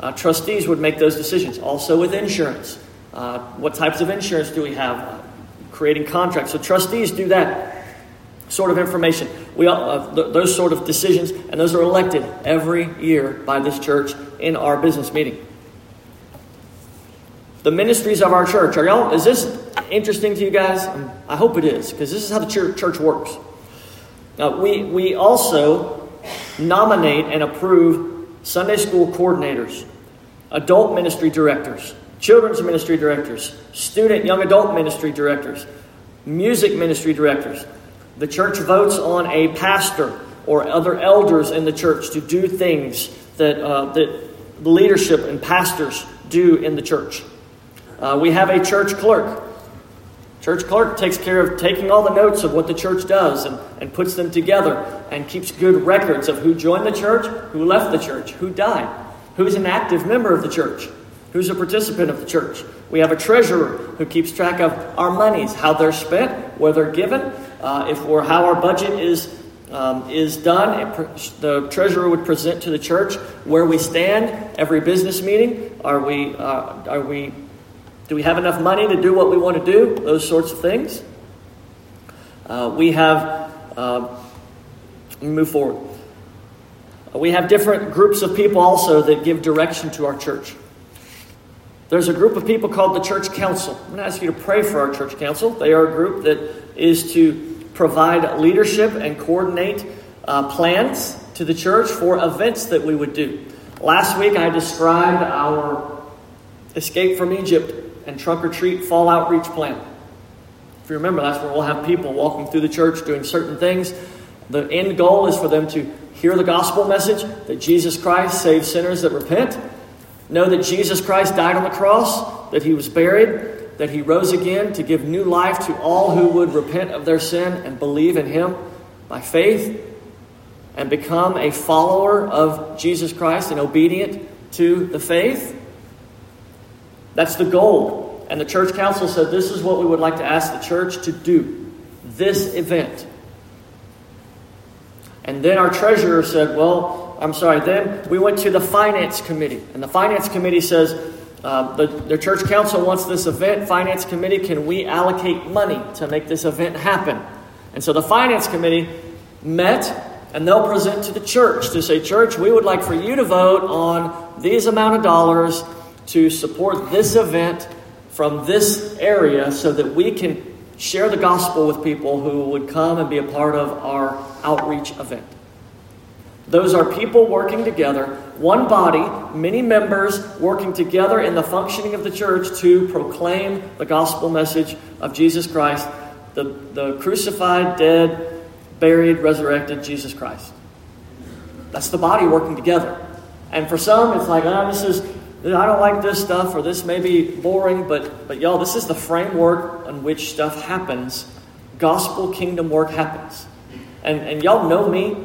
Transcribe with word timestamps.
Uh, 0.00 0.12
trustees 0.12 0.66
would 0.66 0.80
make 0.80 0.98
those 0.98 1.14
decisions. 1.14 1.58
Also 1.58 2.00
with 2.00 2.14
insurance. 2.14 2.78
Uh, 3.12 3.38
what 3.56 3.74
types 3.74 4.00
of 4.00 4.10
insurance 4.10 4.50
do 4.50 4.62
we 4.62 4.74
have? 4.74 4.96
Uh, 4.98 5.22
creating 5.70 6.06
contracts. 6.06 6.52
So 6.52 6.58
trustees 6.58 7.12
do 7.12 7.28
that 7.28 7.84
sort 8.48 8.70
of 8.70 8.78
information. 8.78 9.28
We 9.54 9.66
all, 9.66 9.88
uh, 9.88 10.14
th- 10.14 10.32
those 10.32 10.54
sort 10.54 10.72
of 10.72 10.84
decisions, 10.84 11.30
and 11.30 11.60
those 11.60 11.74
are 11.74 11.82
elected 11.82 12.24
every 12.44 12.92
year 13.00 13.32
by 13.32 13.60
this 13.60 13.78
church 13.78 14.14
in 14.40 14.56
our 14.56 14.76
business 14.76 15.12
meeting 15.12 15.46
the 17.62 17.70
ministries 17.70 18.22
of 18.22 18.32
our 18.32 18.44
church. 18.44 18.76
Are 18.76 18.84
y'all, 18.84 19.12
is 19.12 19.24
this 19.24 19.58
interesting 19.90 20.34
to 20.34 20.44
you 20.44 20.50
guys? 20.50 20.84
I 21.28 21.36
hope 21.36 21.56
it 21.56 21.64
is, 21.64 21.92
because 21.92 22.10
this 22.10 22.24
is 22.24 22.30
how 22.30 22.40
the 22.40 22.46
church 22.46 22.98
works. 22.98 23.36
Uh, 24.38 24.58
we, 24.60 24.82
we 24.82 25.14
also 25.14 26.08
nominate 26.58 27.26
and 27.26 27.42
approve 27.42 28.28
Sunday 28.42 28.76
school 28.76 29.08
coordinators, 29.12 29.86
adult 30.50 30.94
ministry 30.94 31.30
directors, 31.30 31.94
children's 32.18 32.62
ministry 32.62 32.96
directors, 32.96 33.56
student 33.72 34.24
young 34.24 34.42
adult 34.42 34.74
ministry 34.74 35.12
directors, 35.12 35.66
music 36.26 36.74
ministry 36.74 37.12
directors. 37.12 37.64
The 38.18 38.26
church 38.26 38.58
votes 38.58 38.98
on 38.98 39.26
a 39.26 39.48
pastor 39.54 40.20
or 40.46 40.66
other 40.66 40.98
elders 40.98 41.50
in 41.50 41.64
the 41.64 41.72
church 41.72 42.10
to 42.10 42.20
do 42.20 42.48
things 42.48 43.08
that, 43.36 43.60
uh, 43.60 43.92
that 43.92 44.28
leadership 44.62 45.20
and 45.20 45.40
pastors 45.40 46.04
do 46.28 46.56
in 46.56 46.74
the 46.76 46.82
church. 46.82 47.22
Uh, 48.02 48.18
we 48.20 48.32
have 48.32 48.50
a 48.50 48.62
church 48.64 48.94
clerk. 48.94 49.44
Church 50.40 50.64
clerk 50.64 50.98
takes 50.98 51.16
care 51.16 51.38
of 51.38 51.60
taking 51.60 51.92
all 51.92 52.02
the 52.02 52.12
notes 52.12 52.42
of 52.42 52.52
what 52.52 52.66
the 52.66 52.74
church 52.74 53.06
does 53.06 53.44
and, 53.44 53.56
and 53.80 53.94
puts 53.94 54.16
them 54.16 54.28
together 54.28 54.74
and 55.12 55.28
keeps 55.28 55.52
good 55.52 55.82
records 55.82 56.28
of 56.28 56.38
who 56.38 56.52
joined 56.52 56.84
the 56.84 56.90
church, 56.90 57.26
who 57.52 57.64
left 57.64 57.92
the 57.92 58.04
church, 58.04 58.32
who 58.32 58.50
died, 58.50 58.88
who's 59.36 59.54
an 59.54 59.66
active 59.66 60.04
member 60.04 60.34
of 60.34 60.42
the 60.42 60.48
church, 60.48 60.88
who's 61.32 61.48
a 61.48 61.54
participant 61.54 62.10
of 62.10 62.18
the 62.18 62.26
church. 62.26 62.64
We 62.90 62.98
have 62.98 63.12
a 63.12 63.16
treasurer 63.16 63.76
who 63.76 64.04
keeps 64.04 64.32
track 64.32 64.58
of 64.58 64.72
our 64.98 65.12
monies, 65.12 65.54
how 65.54 65.74
they're 65.74 65.92
spent, 65.92 66.58
where 66.58 66.72
they're 66.72 66.90
given, 66.90 67.20
uh, 67.60 67.86
if 67.88 68.04
or 68.04 68.24
how 68.24 68.46
our 68.46 68.60
budget 68.60 68.98
is 68.98 69.38
um, 69.70 70.10
is 70.10 70.36
done. 70.36 70.92
the 71.40 71.68
treasurer 71.70 72.08
would 72.08 72.26
present 72.26 72.64
to 72.64 72.70
the 72.70 72.78
church 72.78 73.14
where 73.44 73.64
we 73.64 73.78
stand 73.78 74.58
every 74.58 74.80
business 74.80 75.22
meeting. 75.22 75.80
Are 75.84 76.00
we 76.00 76.34
uh, 76.36 76.90
are 76.90 77.00
we 77.00 77.32
do 78.08 78.14
we 78.14 78.22
have 78.22 78.38
enough 78.38 78.60
money 78.60 78.88
to 78.88 79.00
do 79.00 79.14
what 79.14 79.30
we 79.30 79.36
want 79.36 79.64
to 79.64 79.72
do? 79.72 79.94
Those 79.94 80.28
sorts 80.28 80.52
of 80.52 80.60
things. 80.60 81.02
Uh, 82.46 82.74
we 82.76 82.92
have, 82.92 83.52
uh, 83.76 84.20
move 85.20 85.50
forward. 85.50 85.88
Uh, 87.14 87.18
we 87.18 87.30
have 87.30 87.48
different 87.48 87.92
groups 87.92 88.22
of 88.22 88.34
people 88.34 88.60
also 88.60 89.02
that 89.02 89.24
give 89.24 89.42
direction 89.42 89.90
to 89.92 90.06
our 90.06 90.16
church. 90.16 90.54
There's 91.88 92.08
a 92.08 92.14
group 92.14 92.36
of 92.36 92.46
people 92.46 92.68
called 92.68 92.96
the 92.96 93.00
church 93.00 93.32
council. 93.32 93.74
I'm 93.74 93.86
going 93.88 93.98
to 93.98 94.04
ask 94.04 94.22
you 94.22 94.32
to 94.32 94.38
pray 94.38 94.62
for 94.62 94.80
our 94.80 94.94
church 94.94 95.18
council. 95.18 95.50
They 95.50 95.72
are 95.72 95.86
a 95.88 95.92
group 95.92 96.24
that 96.24 96.38
is 96.76 97.12
to 97.12 97.66
provide 97.74 98.40
leadership 98.40 98.92
and 98.92 99.18
coordinate 99.18 99.84
uh, 100.24 100.48
plans 100.54 101.22
to 101.34 101.44
the 101.44 101.54
church 101.54 101.90
for 101.90 102.22
events 102.22 102.66
that 102.66 102.82
we 102.82 102.94
would 102.94 103.14
do. 103.14 103.44
Last 103.80 104.18
week 104.18 104.36
I 104.38 104.48
described 104.48 105.22
our 105.22 106.02
escape 106.74 107.18
from 107.18 107.32
Egypt 107.32 107.91
and 108.06 108.18
trunk 108.18 108.44
or 108.44 108.48
treat 108.48 108.84
fall 108.84 109.08
outreach 109.08 109.44
plan. 109.44 109.80
If 110.84 110.90
you 110.90 110.96
remember, 110.96 111.22
that's 111.22 111.42
where 111.42 111.52
we'll 111.52 111.62
have 111.62 111.86
people 111.86 112.12
walking 112.12 112.46
through 112.46 112.62
the 112.62 112.68
church 112.68 113.04
doing 113.06 113.24
certain 113.24 113.56
things. 113.56 113.94
The 114.50 114.68
end 114.70 114.98
goal 114.98 115.26
is 115.26 115.36
for 115.36 115.48
them 115.48 115.68
to 115.68 115.90
hear 116.14 116.36
the 116.36 116.44
gospel 116.44 116.86
message 116.86 117.22
that 117.46 117.60
Jesus 117.60 118.00
Christ 118.00 118.42
saves 118.42 118.70
sinners 118.70 119.02
that 119.02 119.12
repent, 119.12 119.58
know 120.28 120.48
that 120.48 120.64
Jesus 120.64 121.00
Christ 121.00 121.36
died 121.36 121.56
on 121.56 121.64
the 121.64 121.70
cross, 121.70 122.50
that 122.50 122.62
he 122.62 122.74
was 122.74 122.88
buried, 122.88 123.78
that 123.78 123.90
he 123.90 124.02
rose 124.02 124.32
again 124.32 124.72
to 124.74 124.82
give 124.82 125.04
new 125.04 125.24
life 125.24 125.66
to 125.66 125.76
all 125.78 126.14
who 126.14 126.28
would 126.28 126.52
repent 126.52 126.90
of 126.90 127.04
their 127.04 127.20
sin 127.20 127.52
and 127.64 127.78
believe 127.78 128.16
in 128.16 128.26
him 128.26 128.56
by 129.08 129.20
faith 129.20 129.80
and 130.76 130.88
become 130.90 131.36
a 131.36 131.50
follower 131.50 132.26
of 132.26 132.78
Jesus 132.78 133.12
Christ 133.12 133.50
and 133.50 133.60
obedient 133.60 134.28
to 134.52 134.86
the 134.86 134.98
faith. 134.98 135.58
That's 137.14 137.36
the 137.36 137.44
goal. 137.44 138.26
And 138.30 138.40
the 138.40 138.44
church 138.44 138.74
council 138.74 139.08
said 139.08 139.30
this 139.30 139.50
is 139.50 139.62
what 139.62 139.78
we 139.78 139.84
would 139.84 140.00
like 140.00 140.16
to 140.16 140.24
ask 140.24 140.52
the 140.52 140.60
church 140.60 141.04
to 141.04 141.12
do 141.12 141.72
this 142.04 142.54
event. 142.54 143.06
And 145.24 145.44
then 145.44 145.58
our 145.58 145.70
treasurer 145.70 146.22
said, 146.22 146.56
Well, 146.56 147.16
I'm 147.20 147.34
sorry. 147.34 147.60
Then 147.60 148.08
we 148.08 148.18
went 148.18 148.38
to 148.38 148.50
the 148.50 148.60
finance 148.60 149.20
committee. 149.20 149.62
And 149.74 149.82
the 149.82 149.88
finance 149.88 150.28
committee 150.28 150.60
says, 150.60 150.92
uh, 151.44 151.74
the, 151.76 151.86
the 151.86 152.18
church 152.18 152.44
council 152.44 152.84
wants 152.84 153.04
this 153.04 153.26
event. 153.26 153.68
Finance 153.68 154.04
committee, 154.04 154.38
can 154.38 154.66
we 154.66 154.86
allocate 154.86 155.46
money 155.46 155.80
to 155.96 156.06
make 156.06 156.28
this 156.28 156.44
event 156.44 156.76
happen? 156.76 157.20
And 157.74 157.82
so 157.82 157.92
the 157.92 158.02
finance 158.02 158.46
committee 158.46 158.88
met 159.42 160.08
and 160.34 160.46
they'll 160.46 160.66
present 160.66 161.04
to 161.04 161.12
the 161.12 161.20
church 161.20 161.70
to 161.70 161.82
say, 161.82 162.00
Church, 162.00 162.38
we 162.38 162.50
would 162.50 162.64
like 162.64 162.82
for 162.82 162.94
you 162.94 163.16
to 163.16 163.24
vote 163.24 163.64
on 163.64 164.40
these 164.40 164.66
amount 164.66 164.96
of 164.96 165.02
dollars 165.02 165.62
to 166.06 166.30
support 166.30 166.90
this 166.90 167.16
event 167.16 167.68
from 168.10 168.46
this 168.46 168.96
area 168.98 169.50
so 169.52 169.72
that 169.72 169.94
we 169.94 170.12
can 170.12 170.44
share 170.76 171.08
the 171.08 171.16
gospel 171.16 171.66
with 171.66 171.82
people 171.84 172.20
who 172.20 172.50
would 172.50 172.68
come 172.68 172.98
and 172.98 173.08
be 173.08 173.18
a 173.18 173.22
part 173.22 173.54
of 173.54 173.70
our 173.84 174.16
outreach 174.42 174.90
event. 174.98 175.26
Those 176.48 176.74
are 176.74 176.84
people 176.92 177.26
working 177.26 177.64
together, 177.64 178.06
one 178.36 178.68
body, 178.68 179.38
many 179.38 179.62
members 179.62 180.22
working 180.38 180.72
together 180.72 181.20
in 181.20 181.34
the 181.34 181.42
functioning 181.42 181.94
of 181.94 182.04
the 182.04 182.10
church 182.10 182.58
to 182.58 182.88
proclaim 182.88 183.62
the 183.78 183.86
gospel 183.86 184.28
message 184.28 184.76
of 185.00 185.14
Jesus 185.14 185.46
Christ, 185.46 185.88
the, 186.34 186.44
the 186.44 186.98
crucified, 186.98 187.78
dead, 187.78 188.44
buried, 188.80 189.18
resurrected 189.18 189.84
Jesus 189.84 190.12
Christ. 190.12 190.52
That's 191.70 191.88
the 191.88 191.98
body 191.98 192.26
working 192.26 192.56
together. 192.56 193.06
And 193.52 193.68
for 193.68 193.78
some, 193.78 194.18
it's 194.18 194.28
like, 194.28 194.44
oh, 194.44 194.66
this 194.66 194.82
is 194.82 195.00
I 195.44 195.66
don't 195.66 195.80
like 195.80 196.02
this 196.02 196.22
stuff, 196.22 196.54
or 196.54 196.62
this 196.62 196.84
may 196.84 197.00
be 197.00 197.28
boring, 197.28 197.88
but, 197.88 198.28
but 198.28 198.40
y'all, 198.40 198.58
this 198.58 198.76
is 198.76 198.86
the 198.86 198.94
framework 198.94 199.86
on 199.86 200.04
which 200.04 200.30
stuff 200.30 200.62
happens. 200.62 201.26
Gospel 201.78 202.32
kingdom 202.32 202.70
work 202.70 202.90
happens. 202.90 203.46
And, 204.04 204.20
and 204.20 204.42
y'all 204.44 204.68
know 204.68 204.88
me. 204.88 205.16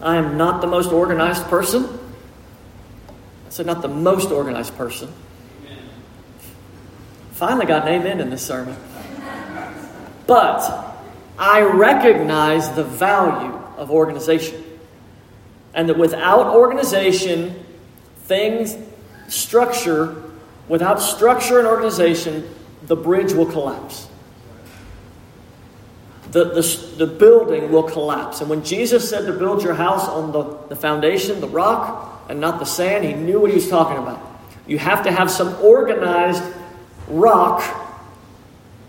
I 0.00 0.16
am 0.16 0.36
not 0.36 0.60
the 0.60 0.68
most 0.68 0.92
organized 0.92 1.44
person. 1.44 1.84
I 1.84 3.50
said, 3.50 3.66
not 3.66 3.82
the 3.82 3.88
most 3.88 4.30
organized 4.30 4.76
person. 4.76 5.12
Finally 7.32 7.66
got 7.66 7.88
an 7.88 8.00
amen 8.00 8.20
in 8.20 8.30
this 8.30 8.46
sermon. 8.46 8.76
But 10.28 10.94
I 11.36 11.62
recognize 11.62 12.70
the 12.76 12.84
value 12.84 13.52
of 13.76 13.90
organization. 13.90 14.62
And 15.74 15.88
that 15.88 15.98
without 15.98 16.54
organization, 16.54 17.64
things, 18.26 18.76
structure, 19.28 20.22
without 20.68 21.00
structure 21.00 21.58
and 21.58 21.66
organization, 21.66 22.48
the 22.82 22.96
bridge 22.96 23.32
will 23.32 23.46
collapse. 23.46 24.08
The, 26.30 26.44
the, 26.46 26.94
the 26.98 27.06
building 27.06 27.70
will 27.70 27.84
collapse. 27.84 28.40
And 28.40 28.50
when 28.50 28.64
Jesus 28.64 29.08
said 29.08 29.26
to 29.26 29.32
build 29.32 29.62
your 29.62 29.74
house 29.74 30.08
on 30.08 30.32
the, 30.32 30.42
the 30.68 30.76
foundation, 30.76 31.40
the 31.40 31.48
rock, 31.48 32.24
and 32.28 32.40
not 32.40 32.58
the 32.58 32.64
sand, 32.64 33.04
he 33.04 33.12
knew 33.12 33.40
what 33.40 33.50
he 33.50 33.56
was 33.56 33.68
talking 33.68 33.98
about. 33.98 34.20
You 34.66 34.78
have 34.78 35.04
to 35.04 35.12
have 35.12 35.30
some 35.30 35.54
organized 35.62 36.42
rock, 37.08 37.62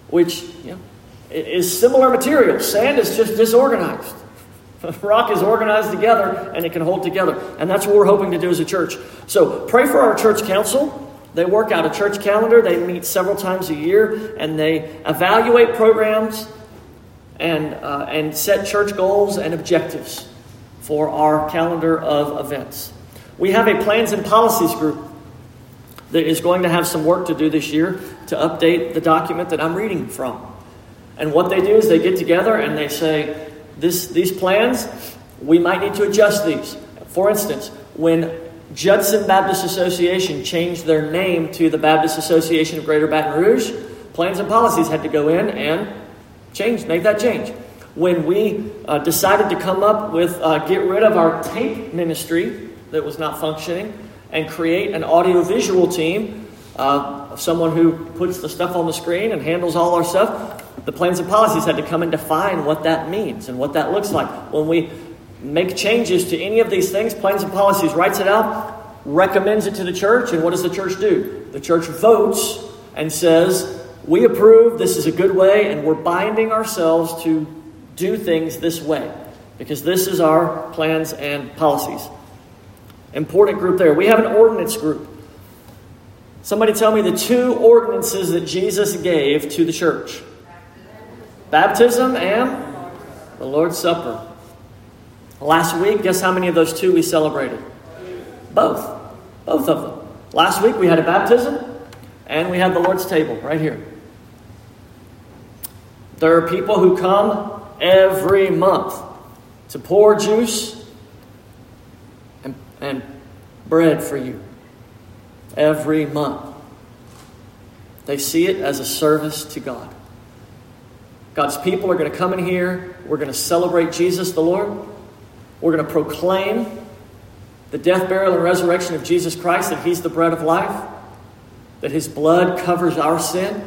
which 0.09 0.41
you 0.63 0.71
know, 0.71 0.79
is 1.29 1.79
similar 1.79 2.09
material. 2.09 2.59
Sand 2.59 2.97
is 2.97 3.15
just 3.15 3.35
disorganized. 3.35 4.15
Rock 5.01 5.31
is 5.31 5.41
organized 5.41 5.91
together 5.91 6.51
and 6.55 6.65
it 6.65 6.73
can 6.73 6.81
hold 6.81 7.03
together. 7.03 7.55
And 7.59 7.69
that's 7.69 7.85
what 7.85 7.95
we're 7.95 8.05
hoping 8.05 8.31
to 8.31 8.37
do 8.37 8.49
as 8.49 8.59
a 8.59 8.65
church. 8.65 8.95
So 9.27 9.65
pray 9.67 9.85
for 9.85 9.99
our 9.99 10.15
church 10.15 10.43
council. 10.43 11.01
They 11.33 11.45
work 11.45 11.71
out 11.71 11.85
a 11.85 11.89
church 11.89 12.21
calendar. 12.21 12.61
They 12.61 12.77
meet 12.77 13.05
several 13.05 13.35
times 13.35 13.69
a 13.69 13.75
year 13.75 14.35
and 14.37 14.57
they 14.57 14.85
evaluate 15.05 15.75
programs 15.75 16.47
and, 17.39 17.73
uh, 17.73 18.07
and 18.09 18.35
set 18.35 18.65
church 18.65 18.95
goals 18.95 19.37
and 19.37 19.53
objectives 19.53 20.27
for 20.81 21.09
our 21.09 21.49
calendar 21.49 21.99
of 21.99 22.45
events. 22.45 22.93
We 23.37 23.51
have 23.51 23.67
a 23.67 23.83
plans 23.83 24.13
and 24.13 24.25
policies 24.25 24.73
group 24.75 24.99
that 26.11 26.25
is 26.25 26.39
going 26.39 26.63
to 26.63 26.69
have 26.69 26.87
some 26.87 27.03
work 27.03 27.27
to 27.27 27.33
do 27.33 27.49
this 27.49 27.71
year 27.71 27.99
to 28.27 28.35
update 28.35 28.93
the 28.93 29.01
document 29.01 29.49
that 29.49 29.59
I'm 29.59 29.75
reading 29.75 30.07
from. 30.07 30.53
And 31.17 31.33
what 31.33 31.49
they 31.49 31.59
do 31.59 31.75
is 31.75 31.89
they 31.89 31.99
get 31.99 32.17
together 32.17 32.55
and 32.55 32.77
they 32.77 32.87
say, 32.87 33.51
this, 33.77 34.07
these 34.07 34.31
plans, 34.31 34.87
we 35.41 35.59
might 35.59 35.81
need 35.81 35.93
to 35.95 36.03
adjust 36.03 36.45
these. 36.45 36.77
For 37.07 37.29
instance, 37.29 37.69
when 37.95 38.31
Judson 38.73 39.27
Baptist 39.27 39.63
Association 39.63 40.43
changed 40.43 40.85
their 40.85 41.11
name 41.11 41.51
to 41.53 41.69
the 41.69 41.77
Baptist 41.77 42.17
Association 42.17 42.79
of 42.79 42.85
Greater 42.85 43.07
Baton 43.07 43.39
Rouge, 43.39 43.71
plans 44.13 44.39
and 44.39 44.49
policies 44.49 44.87
had 44.87 45.03
to 45.03 45.09
go 45.09 45.29
in 45.29 45.49
and 45.49 45.87
change, 46.53 46.85
make 46.85 47.03
that 47.03 47.19
change. 47.19 47.49
When 47.95 48.25
we 48.25 48.71
uh, 48.85 48.99
decided 48.99 49.49
to 49.49 49.61
come 49.61 49.83
up 49.83 50.11
with, 50.11 50.35
uh, 50.41 50.65
get 50.67 50.81
rid 50.81 51.03
of 51.03 51.15
our 51.15 51.41
tape 51.43 51.93
ministry 51.93 52.69
that 52.91 53.03
was 53.03 53.19
not 53.19 53.39
functioning 53.39 53.97
and 54.31 54.49
create 54.49 54.93
an 54.93 55.03
audiovisual 55.03 55.87
team, 55.87 56.47
uh, 56.75 57.35
someone 57.37 57.71
who 57.71 58.05
puts 58.17 58.39
the 58.39 58.49
stuff 58.49 58.75
on 58.75 58.85
the 58.85 58.93
screen 58.93 59.31
and 59.31 59.41
handles 59.41 59.75
all 59.75 59.95
our 59.95 60.03
stuff, 60.03 60.54
the 60.83 60.91
plans 60.91 61.19
and 61.19 61.29
policies 61.29 61.65
had 61.65 61.77
to 61.77 61.83
come 61.83 62.01
and 62.03 62.11
define 62.11 62.65
what 62.65 62.83
that 62.83 63.09
means 63.09 63.49
and 63.49 63.57
what 63.57 63.73
that 63.73 63.91
looks 63.91 64.11
like. 64.11 64.27
When 64.51 64.67
we 64.67 64.89
make 65.41 65.75
changes 65.75 66.29
to 66.29 66.41
any 66.41 66.59
of 66.59 66.69
these 66.69 66.91
things, 66.91 67.13
plans 67.13 67.43
and 67.43 67.51
policies 67.51 67.93
writes 67.93 68.19
it 68.19 68.27
out, 68.27 68.99
recommends 69.05 69.67
it 69.67 69.75
to 69.75 69.83
the 69.83 69.93
church, 69.93 70.33
and 70.33 70.43
what 70.43 70.51
does 70.51 70.63
the 70.63 70.69
church 70.69 70.99
do? 70.99 71.47
The 71.51 71.59
church 71.59 71.85
votes 71.85 72.59
and 72.95 73.11
says, 73.11 73.83
We 74.05 74.25
approve, 74.25 74.77
this 74.77 74.97
is 74.97 75.05
a 75.05 75.11
good 75.11 75.35
way, 75.35 75.71
and 75.71 75.85
we're 75.85 75.95
binding 75.95 76.51
ourselves 76.51 77.23
to 77.23 77.47
do 77.95 78.17
things 78.17 78.57
this 78.57 78.81
way 78.81 79.11
because 79.57 79.83
this 79.83 80.07
is 80.07 80.19
our 80.19 80.71
plans 80.73 81.13
and 81.13 81.55
policies. 81.55 82.07
Important 83.13 83.59
group 83.59 83.77
there. 83.77 83.93
We 83.93 84.07
have 84.07 84.19
an 84.19 84.25
ordinance 84.25 84.75
group. 84.75 85.07
Somebody 86.41 86.73
tell 86.73 86.93
me 86.93 87.01
the 87.01 87.15
two 87.15 87.55
ordinances 87.55 88.31
that 88.31 88.41
Jesus 88.41 88.95
gave 88.97 89.49
to 89.51 89.65
the 89.65 89.71
church. 89.71 90.21
Baptism 91.51 92.15
and 92.15 92.91
the 93.37 93.45
Lord's 93.45 93.77
Supper. 93.77 94.31
Last 95.41 95.77
week, 95.77 96.01
guess 96.01 96.21
how 96.21 96.31
many 96.31 96.47
of 96.47 96.55
those 96.55 96.73
two 96.73 96.93
we 96.93 97.01
celebrated? 97.01 97.59
Both. 98.53 99.01
Both 99.45 99.69
of 99.69 99.81
them. 99.81 100.07
Last 100.33 100.61
week 100.61 100.75
we 100.77 100.87
had 100.87 100.99
a 100.99 101.03
baptism 101.03 101.63
and 102.27 102.49
we 102.49 102.57
had 102.57 102.73
the 102.73 102.79
Lord's 102.79 103.05
table 103.05 103.35
right 103.37 103.59
here. 103.59 103.85
There 106.17 106.37
are 106.37 106.47
people 106.47 106.79
who 106.79 106.97
come 106.97 107.61
every 107.81 108.49
month 108.49 108.95
to 109.69 109.79
pour 109.79 110.15
juice 110.15 110.85
and, 112.43 112.55
and 112.79 113.03
bread 113.67 114.03
for 114.03 114.17
you. 114.17 114.41
Every 115.57 116.05
month. 116.05 116.53
They 118.05 118.17
see 118.17 118.47
it 118.47 118.57
as 118.57 118.79
a 118.79 118.85
service 118.85 119.45
to 119.45 119.59
God. 119.59 119.93
God's 121.35 121.57
people 121.57 121.91
are 121.91 121.95
going 121.95 122.09
to 122.09 122.17
come 122.17 122.33
in 122.33 122.39
here. 122.39 122.95
We're 123.05 123.17
going 123.17 123.27
to 123.27 123.33
celebrate 123.33 123.91
Jesus 123.91 124.31
the 124.31 124.41
Lord. 124.41 124.87
We're 125.59 125.75
going 125.75 125.85
to 125.85 125.91
proclaim 125.91 126.65
the 127.71 127.77
death, 127.77 128.07
burial, 128.07 128.33
and 128.33 128.41
resurrection 128.41 128.95
of 128.95 129.03
Jesus 129.03 129.35
Christ, 129.35 129.69
that 129.69 129.85
He's 129.85 130.01
the 130.01 130.09
bread 130.09 130.31
of 130.31 130.41
life, 130.41 130.89
that 131.81 131.91
His 131.91 132.07
blood 132.07 132.59
covers 132.59 132.97
our 132.97 133.19
sin. 133.19 133.63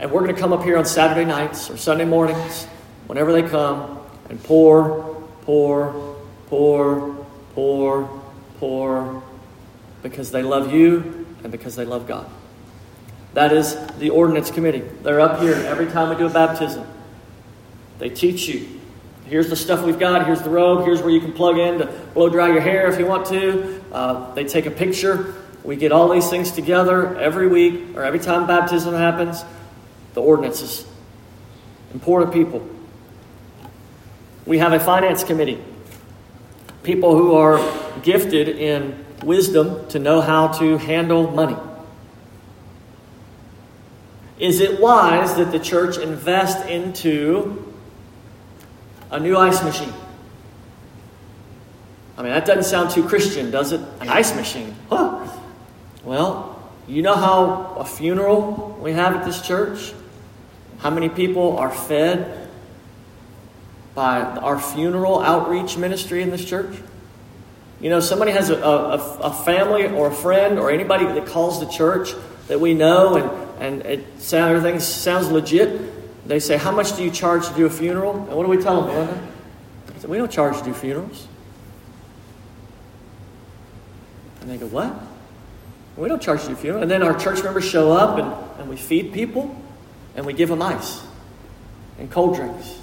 And 0.00 0.10
we're 0.10 0.22
going 0.22 0.34
to 0.34 0.40
come 0.40 0.52
up 0.52 0.64
here 0.64 0.76
on 0.76 0.84
Saturday 0.84 1.24
nights 1.24 1.70
or 1.70 1.76
Sunday 1.76 2.04
mornings, 2.04 2.64
whenever 3.06 3.32
they 3.32 3.42
come, 3.42 4.00
and 4.28 4.42
pour, 4.42 5.24
pour, 5.42 6.16
pour, 6.48 7.26
pour, 7.54 8.22
pour, 8.58 9.22
because 10.02 10.32
they 10.32 10.42
love 10.42 10.72
you 10.72 11.26
and 11.44 11.52
because 11.52 11.76
they 11.76 11.84
love 11.84 12.08
God. 12.08 12.28
That 13.36 13.52
is 13.52 13.76
the 13.98 14.08
ordinance 14.08 14.50
committee. 14.50 14.82
They're 15.02 15.20
up 15.20 15.40
here 15.40 15.52
every 15.52 15.88
time 15.88 16.08
we 16.08 16.16
do 16.16 16.24
a 16.24 16.30
baptism. 16.30 16.86
They 17.98 18.08
teach 18.08 18.48
you. 18.48 18.80
Here's 19.26 19.50
the 19.50 19.56
stuff 19.56 19.84
we've 19.84 19.98
got. 19.98 20.24
Here's 20.24 20.40
the 20.40 20.48
robe. 20.48 20.86
Here's 20.86 21.02
where 21.02 21.10
you 21.10 21.20
can 21.20 21.34
plug 21.34 21.58
in 21.58 21.80
to 21.80 21.86
blow 22.14 22.30
dry 22.30 22.46
your 22.46 22.62
hair 22.62 22.90
if 22.90 22.98
you 22.98 23.04
want 23.04 23.26
to. 23.26 23.84
Uh, 23.92 24.32
they 24.32 24.44
take 24.44 24.64
a 24.64 24.70
picture. 24.70 25.34
We 25.64 25.76
get 25.76 25.92
all 25.92 26.08
these 26.08 26.30
things 26.30 26.50
together 26.50 27.14
every 27.18 27.46
week 27.46 27.94
or 27.94 28.04
every 28.04 28.20
time 28.20 28.46
baptism 28.46 28.94
happens. 28.94 29.44
The 30.14 30.22
ordinances. 30.22 30.86
Important 31.92 32.32
people. 32.32 32.66
We 34.46 34.60
have 34.60 34.72
a 34.72 34.80
finance 34.80 35.24
committee. 35.24 35.62
People 36.84 37.14
who 37.14 37.34
are 37.34 37.60
gifted 38.00 38.48
in 38.48 39.04
wisdom 39.22 39.86
to 39.88 39.98
know 39.98 40.22
how 40.22 40.48
to 40.58 40.78
handle 40.78 41.30
money. 41.32 41.58
Is 44.38 44.60
it 44.60 44.80
wise 44.80 45.34
that 45.36 45.50
the 45.50 45.58
church 45.58 45.96
invest 45.96 46.68
into 46.68 47.74
a 49.10 49.18
new 49.18 49.36
ice 49.36 49.62
machine? 49.62 49.92
I 52.18 52.22
mean, 52.22 52.32
that 52.32 52.46
doesn't 52.46 52.64
sound 52.64 52.90
too 52.90 53.06
Christian, 53.06 53.50
does 53.50 53.72
it? 53.72 53.80
An 54.00 54.08
ice 54.08 54.34
machine. 54.34 54.74
Huh. 54.88 55.26
Well, 56.04 56.70
you 56.86 57.02
know 57.02 57.14
how 57.14 57.76
a 57.78 57.84
funeral 57.84 58.78
we 58.80 58.92
have 58.92 59.16
at 59.16 59.24
this 59.24 59.42
church? 59.42 59.92
How 60.78 60.90
many 60.90 61.08
people 61.08 61.58
are 61.58 61.70
fed 61.70 62.48
by 63.94 64.20
our 64.20 64.58
funeral 64.58 65.20
outreach 65.20 65.76
ministry 65.76 66.22
in 66.22 66.30
this 66.30 66.44
church? 66.44 66.76
You 67.80 67.90
know, 67.90 68.00
somebody 68.00 68.32
has 68.32 68.50
a, 68.50 68.56
a, 68.56 69.18
a 69.18 69.32
family 69.32 69.86
or 69.86 70.08
a 70.08 70.14
friend 70.14 70.58
or 70.58 70.70
anybody 70.70 71.04
that 71.06 71.26
calls 71.26 71.60
the 71.60 71.66
church 71.66 72.12
that 72.48 72.60
we 72.60 72.74
know 72.74 73.16
and 73.16 73.46
and 73.58 73.82
it 73.86 74.20
sound, 74.20 74.54
everything 74.54 74.80
sounds 74.80 75.30
legit. 75.30 76.28
They 76.28 76.40
say, 76.40 76.56
How 76.56 76.70
much 76.70 76.96
do 76.96 77.04
you 77.04 77.10
charge 77.10 77.48
to 77.48 77.54
do 77.54 77.66
a 77.66 77.70
funeral? 77.70 78.14
And 78.14 78.36
what 78.36 78.42
do 78.42 78.48
we 78.48 78.58
tell 78.58 78.82
them? 78.82 79.28
I 79.94 79.98
said, 79.98 80.10
We 80.10 80.18
don't 80.18 80.30
charge 80.30 80.58
to 80.58 80.64
do 80.64 80.74
funerals. 80.74 81.26
And 84.40 84.50
they 84.50 84.58
go, 84.58 84.66
What? 84.66 84.94
We 85.96 86.08
don't 86.08 86.20
charge 86.20 86.42
to 86.42 86.48
do 86.48 86.56
funerals. 86.56 86.82
And 86.82 86.90
then 86.90 87.02
our 87.02 87.18
church 87.18 87.42
members 87.42 87.64
show 87.64 87.92
up 87.92 88.18
and, 88.18 88.60
and 88.60 88.68
we 88.68 88.76
feed 88.76 89.14
people 89.14 89.56
and 90.14 90.26
we 90.26 90.34
give 90.34 90.48
them 90.50 90.60
ice 90.60 91.02
and 91.98 92.10
cold 92.10 92.36
drinks. 92.36 92.78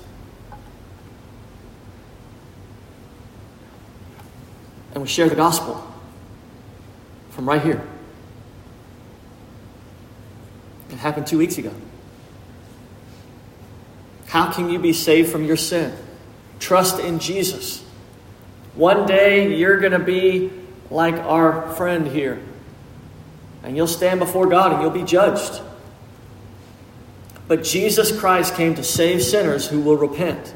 And 4.93 5.01
we 5.01 5.07
share 5.07 5.29
the 5.29 5.35
gospel 5.35 5.91
from 7.31 7.47
right 7.47 7.61
here. 7.61 7.83
It 10.93 10.99
happened 10.99 11.27
two 11.27 11.37
weeks 11.37 11.57
ago. 11.57 11.73
How 14.27 14.51
can 14.51 14.69
you 14.69 14.79
be 14.79 14.93
saved 14.93 15.31
from 15.31 15.43
your 15.43 15.57
sin? 15.57 15.93
Trust 16.59 16.99
in 16.99 17.19
Jesus. 17.19 17.83
One 18.75 19.05
day 19.05 19.55
you're 19.55 19.79
going 19.79 19.91
to 19.91 19.99
be 19.99 20.51
like 20.89 21.15
our 21.15 21.73
friend 21.75 22.07
here, 22.07 22.39
and 23.63 23.75
you'll 23.75 23.87
stand 23.87 24.19
before 24.19 24.47
God 24.47 24.71
and 24.71 24.81
you'll 24.81 24.91
be 24.91 25.03
judged. 25.03 25.61
But 27.47 27.63
Jesus 27.63 28.17
Christ 28.17 28.55
came 28.55 28.75
to 28.75 28.83
save 28.83 29.21
sinners 29.21 29.67
who 29.67 29.81
will 29.81 29.97
repent 29.97 30.53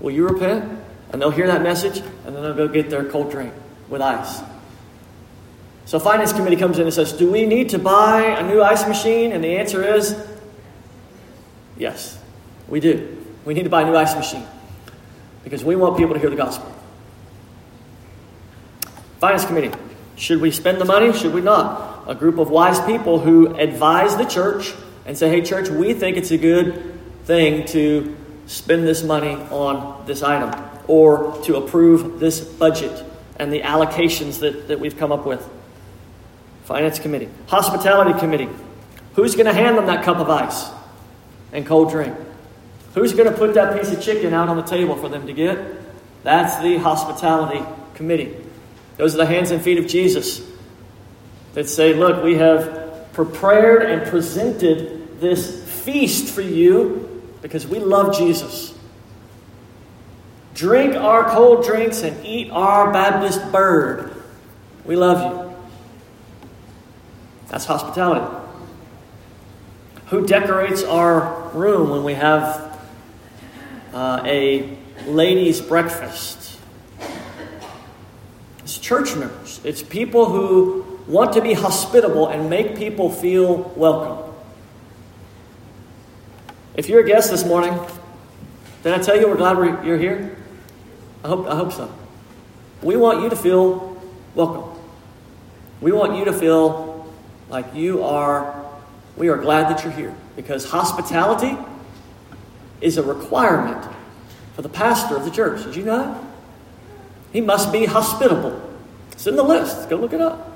Will 0.00 0.12
you 0.12 0.28
repent? 0.28 0.78
And 1.10 1.20
they'll 1.20 1.30
hear 1.30 1.46
that 1.46 1.62
message, 1.62 1.98
and 1.98 2.36
then 2.36 2.42
they'll 2.42 2.54
go 2.54 2.68
get 2.68 2.90
their 2.90 3.04
cold 3.04 3.30
drink 3.30 3.52
with 3.88 4.02
ice. 4.02 4.40
So 5.88 5.98
finance 5.98 6.34
committee 6.34 6.56
comes 6.56 6.78
in 6.78 6.84
and 6.84 6.92
says, 6.92 7.14
"Do 7.14 7.30
we 7.30 7.46
need 7.46 7.70
to 7.70 7.78
buy 7.78 8.20
a 8.20 8.42
new 8.46 8.62
ice 8.62 8.86
machine?" 8.86 9.32
And 9.32 9.42
the 9.42 9.56
answer 9.56 9.82
is, 9.82 10.14
yes, 11.78 12.18
we 12.68 12.78
do. 12.78 13.16
We 13.46 13.54
need 13.54 13.62
to 13.62 13.70
buy 13.70 13.80
a 13.80 13.84
new 13.86 13.96
ice 13.96 14.14
machine 14.14 14.44
because 15.44 15.64
we 15.64 15.76
want 15.76 15.96
people 15.96 16.12
to 16.12 16.20
hear 16.20 16.28
the 16.28 16.36
gospel. 16.36 16.70
Finance 19.18 19.46
committee, 19.46 19.70
should 20.16 20.42
we 20.42 20.50
spend 20.50 20.78
the 20.78 20.84
money? 20.84 21.10
Should 21.10 21.32
we 21.32 21.40
not? 21.40 22.04
A 22.06 22.14
group 22.14 22.36
of 22.36 22.50
wise 22.50 22.80
people 22.80 23.20
who 23.20 23.56
advise 23.56 24.14
the 24.14 24.26
church 24.26 24.74
and 25.06 25.16
say, 25.16 25.30
"Hey, 25.30 25.40
church, 25.40 25.70
we 25.70 25.94
think 25.94 26.18
it's 26.18 26.30
a 26.30 26.36
good 26.36 26.82
thing 27.24 27.64
to 27.68 28.14
spend 28.46 28.86
this 28.86 29.02
money 29.02 29.38
on 29.50 30.04
this 30.04 30.22
item 30.22 30.50
or 30.86 31.34
to 31.44 31.56
approve 31.56 32.20
this 32.20 32.40
budget 32.40 33.02
and 33.36 33.50
the 33.50 33.62
allocations 33.62 34.40
that, 34.40 34.68
that 34.68 34.80
we've 34.80 34.98
come 34.98 35.12
up 35.12 35.24
with." 35.24 35.48
Finance 36.68 36.98
Committee. 36.98 37.30
Hospitality 37.46 38.18
Committee. 38.20 38.50
Who's 39.14 39.34
going 39.34 39.46
to 39.46 39.54
hand 39.54 39.78
them 39.78 39.86
that 39.86 40.04
cup 40.04 40.18
of 40.18 40.28
ice 40.28 40.68
and 41.50 41.64
cold 41.64 41.90
drink? 41.90 42.14
Who's 42.92 43.14
going 43.14 43.24
to 43.24 43.34
put 43.34 43.54
that 43.54 43.80
piece 43.80 43.90
of 43.90 44.02
chicken 44.02 44.34
out 44.34 44.50
on 44.50 44.58
the 44.58 44.62
table 44.62 44.94
for 44.94 45.08
them 45.08 45.26
to 45.26 45.32
get? 45.32 45.58
That's 46.24 46.58
the 46.62 46.76
Hospitality 46.76 47.64
Committee. 47.94 48.36
Those 48.98 49.14
are 49.14 49.16
the 49.16 49.24
hands 49.24 49.50
and 49.50 49.62
feet 49.62 49.78
of 49.78 49.86
Jesus 49.86 50.42
that 51.54 51.70
say, 51.70 51.94
Look, 51.94 52.22
we 52.22 52.34
have 52.34 53.08
prepared 53.14 53.90
and 53.90 54.06
presented 54.06 55.20
this 55.20 55.64
feast 55.84 56.34
for 56.34 56.42
you 56.42 57.22
because 57.40 57.66
we 57.66 57.78
love 57.78 58.14
Jesus. 58.14 58.78
Drink 60.52 60.94
our 60.96 61.30
cold 61.30 61.64
drinks 61.64 62.02
and 62.02 62.26
eat 62.26 62.50
our 62.50 62.92
Baptist 62.92 63.50
bird. 63.50 64.22
We 64.84 64.94
love 64.96 65.32
you. 65.32 65.37
That's 67.48 67.64
hospitality. 67.64 68.26
Who 70.08 70.26
decorates 70.26 70.82
our 70.84 71.50
room 71.50 71.90
when 71.90 72.04
we 72.04 72.14
have 72.14 72.78
uh, 73.92 74.22
a 74.24 74.76
ladies' 75.06 75.60
breakfast? 75.60 76.58
It's 78.60 78.78
church 78.78 79.16
members. 79.16 79.60
It's 79.64 79.82
people 79.82 80.26
who 80.26 81.00
want 81.06 81.32
to 81.32 81.40
be 81.40 81.54
hospitable 81.54 82.28
and 82.28 82.50
make 82.50 82.76
people 82.76 83.10
feel 83.10 83.72
welcome. 83.76 84.34
If 86.74 86.88
you're 86.88 87.00
a 87.00 87.06
guest 87.06 87.30
this 87.30 87.44
morning, 87.44 87.78
did 88.82 88.92
I 88.92 88.98
tell 88.98 89.18
you 89.18 89.26
we're 89.26 89.36
glad 89.36 89.84
you're 89.84 89.98
here? 89.98 90.36
I 91.24 91.28
hope, 91.28 91.46
I 91.46 91.56
hope 91.56 91.72
so. 91.72 91.92
We 92.82 92.96
want 92.96 93.22
you 93.22 93.30
to 93.30 93.36
feel 93.36 94.00
welcome. 94.34 94.78
We 95.80 95.92
want 95.92 96.16
you 96.16 96.24
to 96.26 96.32
feel 96.32 96.87
like 97.48 97.74
you 97.74 98.02
are, 98.02 98.66
we 99.16 99.28
are 99.28 99.36
glad 99.36 99.70
that 99.70 99.84
you're 99.84 99.92
here 99.92 100.14
because 100.36 100.70
hospitality 100.70 101.56
is 102.80 102.98
a 102.98 103.02
requirement 103.02 103.84
for 104.54 104.62
the 104.62 104.68
pastor 104.68 105.16
of 105.16 105.24
the 105.24 105.30
church. 105.30 105.64
Did 105.64 105.76
you 105.76 105.84
know 105.84 105.98
that? 105.98 106.24
He 107.32 107.40
must 107.40 107.72
be 107.72 107.86
hospitable. 107.86 108.60
It's 109.12 109.26
in 109.26 109.36
the 109.36 109.42
list. 109.42 109.88
Go 109.88 109.96
look 109.96 110.12
it 110.12 110.20
up. 110.20 110.52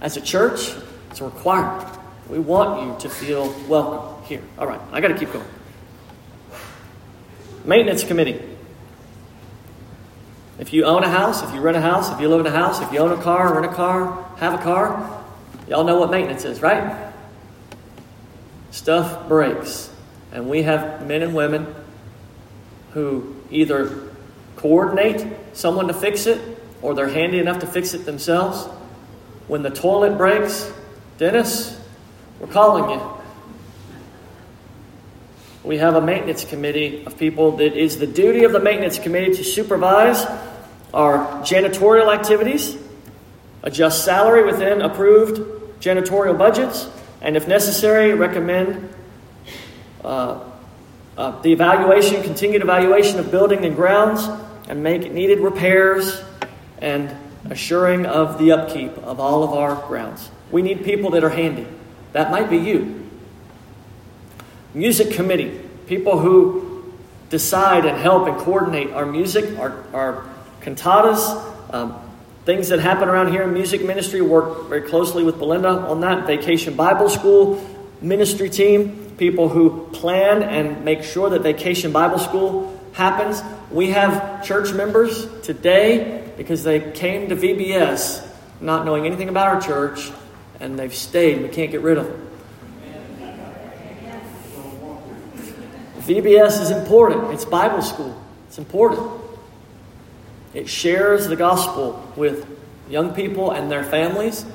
As 0.00 0.16
a 0.16 0.20
church, 0.20 0.72
it's 1.10 1.20
a 1.20 1.24
requirement. 1.24 1.98
We 2.28 2.38
want 2.38 2.82
you 2.82 3.08
to 3.08 3.14
feel 3.14 3.54
welcome 3.68 4.22
here. 4.24 4.42
All 4.58 4.66
right, 4.66 4.80
I 4.92 5.00
got 5.00 5.08
to 5.08 5.18
keep 5.18 5.32
going. 5.32 5.44
Maintenance 7.64 8.04
committee. 8.04 8.47
If 10.58 10.72
you 10.72 10.84
own 10.84 11.04
a 11.04 11.08
house, 11.08 11.42
if 11.42 11.54
you 11.54 11.60
rent 11.60 11.76
a 11.76 11.80
house, 11.80 12.10
if 12.10 12.20
you 12.20 12.28
live 12.28 12.40
in 12.40 12.46
a 12.46 12.50
house, 12.50 12.80
if 12.80 12.92
you 12.92 12.98
own 12.98 13.16
a 13.16 13.22
car, 13.22 13.54
rent 13.54 13.72
a 13.72 13.74
car, 13.74 14.28
have 14.38 14.54
a 14.54 14.62
car, 14.62 15.24
y'all 15.68 15.84
know 15.84 15.98
what 15.98 16.10
maintenance 16.10 16.44
is, 16.44 16.60
right? 16.60 17.12
Stuff 18.72 19.28
breaks. 19.28 19.90
And 20.32 20.50
we 20.50 20.62
have 20.62 21.06
men 21.06 21.22
and 21.22 21.34
women 21.34 21.74
who 22.92 23.36
either 23.50 24.10
coordinate 24.56 25.24
someone 25.52 25.86
to 25.88 25.94
fix 25.94 26.26
it 26.26 26.40
or 26.82 26.94
they're 26.94 27.08
handy 27.08 27.38
enough 27.38 27.60
to 27.60 27.66
fix 27.66 27.94
it 27.94 28.04
themselves. 28.04 28.66
When 29.46 29.62
the 29.62 29.70
toilet 29.70 30.18
breaks, 30.18 30.70
Dennis, 31.18 31.80
we're 32.40 32.48
calling 32.48 32.90
you. 32.90 33.18
We 35.62 35.78
have 35.78 35.94
a 35.94 36.00
maintenance 36.00 36.44
committee 36.44 37.04
of 37.04 37.16
people 37.18 37.56
that 37.58 37.76
is 37.76 37.98
the 37.98 38.06
duty 38.06 38.44
of 38.44 38.52
the 38.52 38.60
maintenance 38.60 38.98
committee 38.98 39.34
to 39.34 39.44
supervise 39.44 40.24
our 40.92 41.42
janitorial 41.42 42.14
activities, 42.14 42.76
adjust 43.62 44.04
salary 44.04 44.44
within 44.44 44.80
approved 44.82 45.38
janitorial 45.80 46.36
budgets, 46.36 46.88
and 47.20 47.36
if 47.36 47.48
necessary, 47.48 48.14
recommend 48.14 48.88
uh, 50.04 50.42
uh, 51.16 51.40
the 51.42 51.52
evaluation, 51.52 52.22
continued 52.22 52.62
evaluation 52.62 53.18
of 53.18 53.30
building 53.30 53.64
and 53.64 53.74
grounds, 53.74 54.28
and 54.68 54.82
make 54.82 55.10
needed 55.12 55.40
repairs 55.40 56.22
and 56.80 57.14
assuring 57.50 58.06
of 58.06 58.38
the 58.38 58.52
upkeep 58.52 58.96
of 58.98 59.18
all 59.18 59.42
of 59.42 59.50
our 59.50 59.74
grounds. 59.88 60.30
We 60.50 60.62
need 60.62 60.84
people 60.84 61.10
that 61.10 61.24
are 61.24 61.30
handy. 61.30 61.66
That 62.12 62.30
might 62.30 62.48
be 62.48 62.58
you. 62.58 63.06
Music 64.74 65.12
committee, 65.12 65.60
people 65.86 66.18
who 66.18 66.92
decide 67.30 67.84
and 67.84 67.98
help 67.98 68.28
and 68.28 68.36
coordinate 68.38 68.90
our 68.92 69.06
music, 69.06 69.58
our, 69.58 69.84
our 69.92 70.24
cantatas, 70.68 71.72
um, 71.72 71.98
things 72.44 72.68
that 72.68 72.80
happen 72.80 73.08
around 73.08 73.32
here 73.32 73.42
in 73.42 73.52
music 73.52 73.84
ministry. 73.84 74.20
Work 74.20 74.68
very 74.68 74.82
closely 74.82 75.22
with 75.24 75.38
Belinda 75.38 75.68
on 75.68 76.00
that. 76.00 76.26
Vacation 76.26 76.74
Bible 76.74 77.08
School 77.08 77.64
ministry 78.00 78.48
team, 78.48 79.14
people 79.18 79.48
who 79.48 79.88
plan 79.92 80.42
and 80.42 80.84
make 80.84 81.02
sure 81.02 81.30
that 81.30 81.42
Vacation 81.42 81.92
Bible 81.92 82.18
School 82.18 82.78
happens. 82.92 83.42
We 83.70 83.90
have 83.90 84.44
church 84.44 84.72
members 84.72 85.26
today 85.42 86.32
because 86.36 86.64
they 86.64 86.92
came 86.92 87.28
to 87.30 87.36
VBS 87.36 88.26
not 88.60 88.84
knowing 88.84 89.06
anything 89.06 89.28
about 89.28 89.48
our 89.48 89.60
church 89.60 90.10
and 90.60 90.78
they've 90.78 90.94
stayed. 90.94 91.42
We 91.42 91.48
can't 91.48 91.70
get 91.70 91.80
rid 91.80 91.98
of 91.98 92.06
them. 92.06 92.24
VBS 96.00 96.62
is 96.62 96.70
important. 96.70 97.34
It's 97.34 97.44
Bible 97.44 97.82
school. 97.82 98.18
It's 98.46 98.58
important. 98.58 99.17
It 100.54 100.68
shares 100.68 101.28
the 101.28 101.36
gospel 101.36 102.12
with 102.16 102.46
young 102.88 103.14
people 103.14 103.50
and 103.50 103.70
their 103.70 103.84
families. 103.84 104.46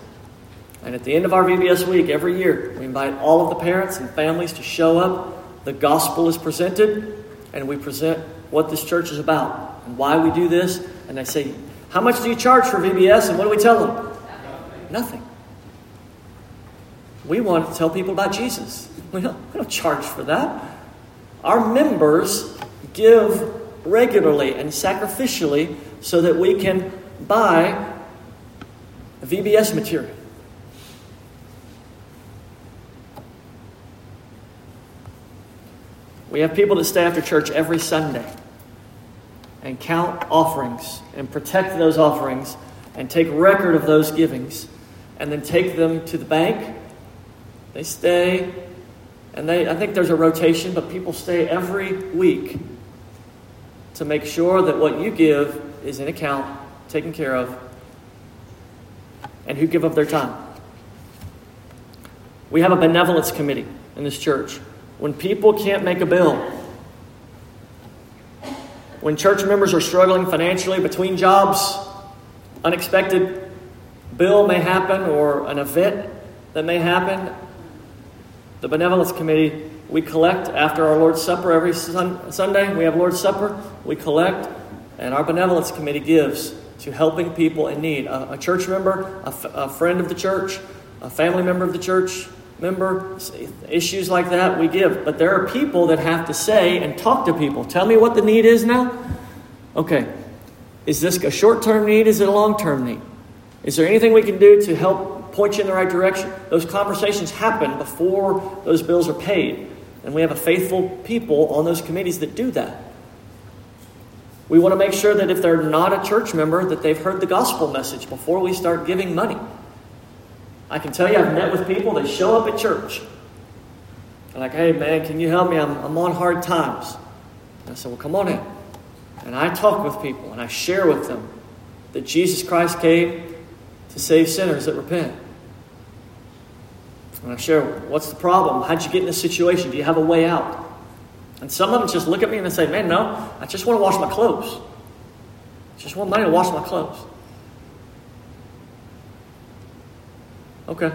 And 0.84 0.95
at 0.95 1.03
the 1.03 1.13
end 1.13 1.25
of 1.25 1.34
our 1.34 1.43
VBS 1.43 1.88
week, 1.88 2.10
every 2.10 2.38
year, 2.38 2.75
we 2.77 2.86
invite 2.86 3.17
all 3.19 3.41
of 3.41 3.49
the 3.49 3.63
parents 3.63 3.97
and 3.97 4.10
families 4.10 4.53
to 4.53 4.63
show 4.63 4.99
up. 4.99 5.65
The 5.65 5.73
gospel 5.73 6.27
is 6.27 6.38
presented, 6.38 7.23
and 7.53 7.67
we 7.67 7.77
present 7.77 8.19
what 8.51 8.69
this 8.69 8.84
church 8.84 9.12
is 9.12 9.19
about 9.19 9.82
and 9.86 9.97
why 9.97 10.17
we 10.17 10.32
do 10.32 10.49
this. 10.49 10.86
And 11.08 11.17
they 11.17 11.23
say, 11.23 11.53
How 11.89 12.01
much 12.01 12.21
do 12.21 12.29
you 12.29 12.36
charge 12.36 12.65
for 12.65 12.77
VBS? 12.77 13.29
And 13.29 13.38
what 13.38 13.45
do 13.45 13.49
we 13.49 13.58
tell 13.58 13.86
them? 13.86 14.17
Nothing. 14.89 15.25
We 17.25 17.39
want 17.39 17.71
to 17.71 17.77
tell 17.77 17.89
people 17.89 18.12
about 18.12 18.34
Jesus. 18.34 18.89
We 19.12 19.21
don't, 19.21 19.38
we 19.53 19.60
don't 19.60 19.69
charge 19.69 20.03
for 20.03 20.23
that. 20.23 20.77
Our 21.43 21.73
members 21.73 22.58
give 22.93 23.62
regularly 23.86 24.54
and 24.56 24.69
sacrificially 24.69 25.76
so 26.02 26.22
that 26.22 26.36
we 26.36 26.60
can 26.60 26.91
buy 27.28 27.93
VBS 29.22 29.74
material. 29.74 30.13
We 36.30 36.39
have 36.39 36.56
people 36.56 36.78
that 36.78 36.86
stay 36.86 37.04
after 37.04 37.22
church 37.22 37.52
every 37.52 37.80
Sunday 37.80 38.26
and 39.62 39.80
count 39.80 40.26
offerings 40.32 41.02
and 41.15 41.32
protect 41.32 41.78
those 41.78 41.98
offerings 41.98 42.58
and 42.96 43.10
take 43.10 43.28
record 43.32 43.75
of 43.75 43.86
those 43.86 44.12
givings 44.12 44.67
and 45.19 45.31
then 45.31 45.42
take 45.42 45.75
them 45.75 46.04
to 46.06 46.17
the 46.17 46.25
bank. 46.25 46.75
They 47.73 47.84
stay 47.84 48.52
and 49.36 49.48
they 49.48 49.69
I 49.69 49.75
think 49.75 49.94
there's 49.94 50.10
a 50.10 50.15
rotation, 50.15 50.73
but 50.73 50.90
people 50.90 51.13
stay 51.13 51.48
every 51.48 51.94
week 52.10 52.60
to 53.96 54.06
make 54.06 54.25
sure 54.25 54.62
that 54.62 54.77
what 54.77 55.00
you 55.00 55.12
give 55.12 55.62
is 55.85 56.00
in 56.00 56.08
account, 56.08 56.60
taken 56.89 57.13
care 57.13 57.35
of, 57.35 57.58
and 59.48 59.58
who 59.58 59.67
give 59.67 59.85
up 59.85 59.94
their 59.94 60.06
time. 60.06 60.35
We 62.50 62.62
have 62.62 62.71
a 62.71 62.75
benevolence 62.75 63.31
committee 63.31 63.65
in 63.96 64.04
this 64.04 64.17
church. 64.17 64.58
When 65.00 65.13
people 65.13 65.54
can't 65.54 65.83
make 65.83 66.02
a 66.02 66.06
bill, 66.06 66.35
when 69.02 69.17
church 69.17 69.44
members 69.44 69.73
are 69.73 69.81
struggling 69.81 70.25
financially 70.25 70.79
between 70.79 71.17
jobs, 71.17 71.77
unexpected 72.63 73.52
bill 74.15 74.48
may 74.48 74.60
happen 74.60 75.02
or 75.02 75.48
an 75.48 75.60
event 75.60 76.10
that 76.54 76.63
may 76.63 76.77
happen, 76.77 77.33
the 78.62 78.67
benevolence 78.69 79.12
committee 79.12 79.69
we 79.90 80.02
collect 80.02 80.48
after 80.50 80.86
our 80.88 80.98
Lord's 80.98 81.21
Supper 81.21 81.52
every 81.52 81.73
sun, 81.73 82.31
Sunday. 82.31 82.73
We 82.73 82.84
have 82.84 82.96
Lord's 82.96 83.19
Supper. 83.19 83.62
We 83.86 83.96
collect, 83.96 84.50
and 84.98 85.13
our 85.13 85.23
benevolence 85.23 85.71
committee 85.71 86.00
gives 86.00 86.56
to 86.79 86.92
helping 86.92 87.31
people 87.34 87.67
in 87.67 87.81
need. 87.81 88.08
A, 88.08 88.34
a 88.34 88.38
church 88.38 88.67
member, 88.67 89.21
a, 89.23 89.27
f- 89.27 89.46
a 89.46 89.69
friend 89.69 90.00
of 90.00 90.10
the 90.10 90.15
church, 90.15 90.60
a 91.02 91.10
family 91.10 91.44
member 91.44 91.63
of 91.63 91.73
the 91.73 91.79
church 91.79 92.27
member, 92.60 93.17
issues 93.69 94.10
like 94.10 94.29
that, 94.29 94.60
we 94.60 94.67
give. 94.67 95.04
But 95.06 95.17
there 95.17 95.36
are 95.36 95.48
people 95.48 95.88
that 95.88 96.00
have 96.00 96.27
to 96.27 96.34
say 96.34 96.81
and 96.81 96.98
talk 96.98 97.25
to 97.25 97.34
people. 97.34 97.65
Tell 97.65 97.86
me 97.86 97.98
what 97.98 98.15
the 98.15 98.21
need 98.21 98.46
is 98.46 98.63
now. 98.63 98.92
Okay. 99.75 100.12
Is 100.86 101.02
this 101.02 101.21
a 101.23 101.31
short 101.31 101.62
term 101.62 101.86
need? 101.86 102.08
Is 102.08 102.19
it 102.19 102.27
a 102.27 102.31
long 102.31 102.58
term 102.58 102.86
need? 102.86 103.02
Is 103.63 103.75
there 103.75 103.88
anything 103.88 104.12
we 104.13 104.23
can 104.23 104.40
do 104.40 104.62
to 104.63 104.75
help 104.75 105.31
point 105.34 105.56
you 105.56 105.62
in 105.62 105.67
the 105.67 105.73
right 105.73 105.90
direction? 105.90 106.31
Those 106.50 106.65
conversations 106.65 107.31
happen 107.31 107.77
before 107.77 108.62
those 108.65 108.81
bills 108.81 109.08
are 109.08 109.13
paid. 109.13 109.69
And 110.04 110.13
we 110.13 110.21
have 110.21 110.31
a 110.31 110.35
faithful 110.35 110.89
people 111.04 111.47
on 111.54 111.65
those 111.65 111.81
committees 111.81 112.19
that 112.19 112.35
do 112.35 112.51
that. 112.51 112.77
We 114.49 114.60
want 114.60 114.73
to 114.73 114.75
make 114.75 114.93
sure 114.93 115.13
that 115.15 115.29
if 115.29 115.41
they're 115.41 115.63
not 115.63 115.93
a 115.93 116.08
church 116.08 116.33
member, 116.33 116.65
that 116.65 116.83
they've 116.83 116.97
heard 116.97 117.21
the 117.21 117.25
gospel 117.25 117.71
message 117.71 118.10
before 118.10 118.39
we 118.39 118.54
start 118.54 118.85
giving 118.85 119.15
money. 119.15 119.37
I 120.69 120.79
can 120.79 120.91
tell 120.91 121.10
you, 121.10 121.17
I've 121.17 121.33
met 121.33 121.51
with 121.51 121.67
people 121.67 121.93
that 121.95 122.08
show 122.08 122.37
up 122.37 122.51
at 122.51 122.60
church. 122.60 123.01
They're 124.31 124.41
like, 124.41 124.51
hey, 124.51 124.71
man, 124.71 125.06
can 125.06 125.19
you 125.19 125.29
help 125.29 125.49
me? 125.49 125.58
I'm, 125.58 125.77
I'm 125.77 125.97
on 125.97 126.12
hard 126.12 126.43
times. 126.43 126.97
And 127.62 127.71
I 127.71 127.75
said, 127.75 127.89
well, 127.91 128.01
come 128.01 128.15
on 128.15 128.27
in. 128.27 128.39
And 129.25 129.35
I 129.35 129.54
talk 129.54 129.83
with 129.83 130.01
people 130.01 130.33
and 130.33 130.41
I 130.41 130.47
share 130.47 130.87
with 130.87 131.08
them 131.08 131.29
that 131.93 132.06
Jesus 132.06 132.47
Christ 132.47 132.79
came 132.79 133.35
to 133.89 133.99
save 133.99 134.27
sinners 134.27 134.65
that 134.65 134.73
repent. 134.73 135.13
And 137.24 137.32
I 137.32 137.38
share, 137.38 137.63
what's 137.88 138.10
the 138.10 138.15
problem? 138.15 138.63
How'd 138.63 138.84
you 138.84 138.92
get 138.92 139.02
in 139.02 139.06
this 139.06 139.21
situation? 139.21 139.71
Do 139.71 139.78
you 139.78 139.84
have 139.84 139.98
a 139.98 140.02
way 140.02 140.26
out? 140.26 140.60
And 141.42 141.52
some 141.52 141.74
of 141.74 141.80
them 141.80 141.90
just 141.90 142.08
look 142.08 142.24
at 142.24 142.30
me 142.30 142.38
and 142.38 142.46
they 142.46 142.50
say, 142.50 142.67
man, 142.67 142.88
no, 142.88 143.32
I 143.40 143.46
just 143.46 143.65
want 143.65 143.80
to 143.80 143.84
wash 143.84 144.00
my 144.00 144.10
clothes. 144.10 144.62
Just 145.78 145.96
want 145.96 146.10
money 146.10 146.24
to 146.24 146.30
wash 146.30 146.52
my 146.54 146.63
clothes. 146.63 146.98
Okay. 150.67 150.92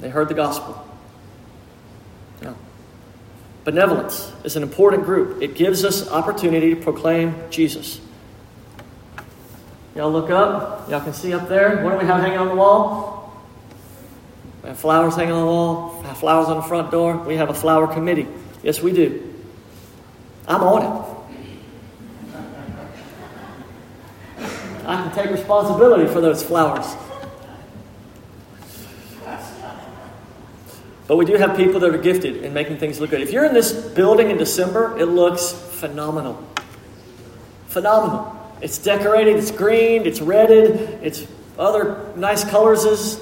They 0.00 0.08
heard 0.08 0.28
the 0.28 0.34
gospel. 0.34 0.86
Yeah. 2.40 2.54
Benevolence 3.64 4.32
is 4.44 4.56
an 4.56 4.62
important 4.62 5.04
group. 5.04 5.42
It 5.42 5.54
gives 5.54 5.84
us 5.84 6.08
opportunity 6.08 6.74
to 6.74 6.80
proclaim 6.80 7.34
Jesus. 7.50 8.00
Y'all 9.94 10.10
look 10.10 10.30
up. 10.30 10.88
Y'all 10.88 11.00
can 11.00 11.12
see 11.12 11.32
up 11.32 11.48
there. 11.48 11.82
What 11.84 11.92
do 11.92 11.98
we 11.98 12.04
have 12.06 12.20
hanging 12.20 12.38
on 12.38 12.48
the 12.48 12.54
wall? 12.54 13.21
We 14.62 14.68
have 14.68 14.78
flowers 14.78 15.16
hanging 15.16 15.32
on 15.32 15.40
the 15.40 15.46
wall, 15.46 16.02
have 16.02 16.18
flowers 16.18 16.48
on 16.48 16.56
the 16.56 16.62
front 16.62 16.90
door. 16.90 17.16
We 17.16 17.36
have 17.36 17.50
a 17.50 17.54
flower 17.54 17.92
committee. 17.92 18.28
Yes, 18.62 18.80
we 18.80 18.92
do. 18.92 19.34
I'm 20.46 20.62
on 20.62 20.82
it. 20.82 21.12
I 24.84 25.02
can 25.02 25.14
take 25.14 25.30
responsibility 25.30 26.12
for 26.12 26.20
those 26.20 26.42
flowers. 26.42 26.96
But 31.08 31.16
we 31.16 31.24
do 31.24 31.34
have 31.36 31.56
people 31.56 31.80
that 31.80 31.94
are 31.94 31.98
gifted 31.98 32.44
in 32.44 32.54
making 32.54 32.78
things 32.78 33.00
look 33.00 33.10
good. 33.10 33.20
If 33.20 33.32
you're 33.32 33.44
in 33.44 33.54
this 33.54 33.72
building 33.72 34.30
in 34.30 34.38
December, 34.38 34.96
it 34.98 35.06
looks 35.06 35.52
phenomenal. 35.52 36.42
Phenomenal. 37.66 38.38
It's 38.60 38.78
decorated, 38.78 39.36
it's 39.36 39.50
green, 39.50 40.06
it's 40.06 40.20
redded, 40.20 41.00
it's 41.02 41.26
other 41.58 42.12
nice 42.16 42.44
colors. 42.44 43.20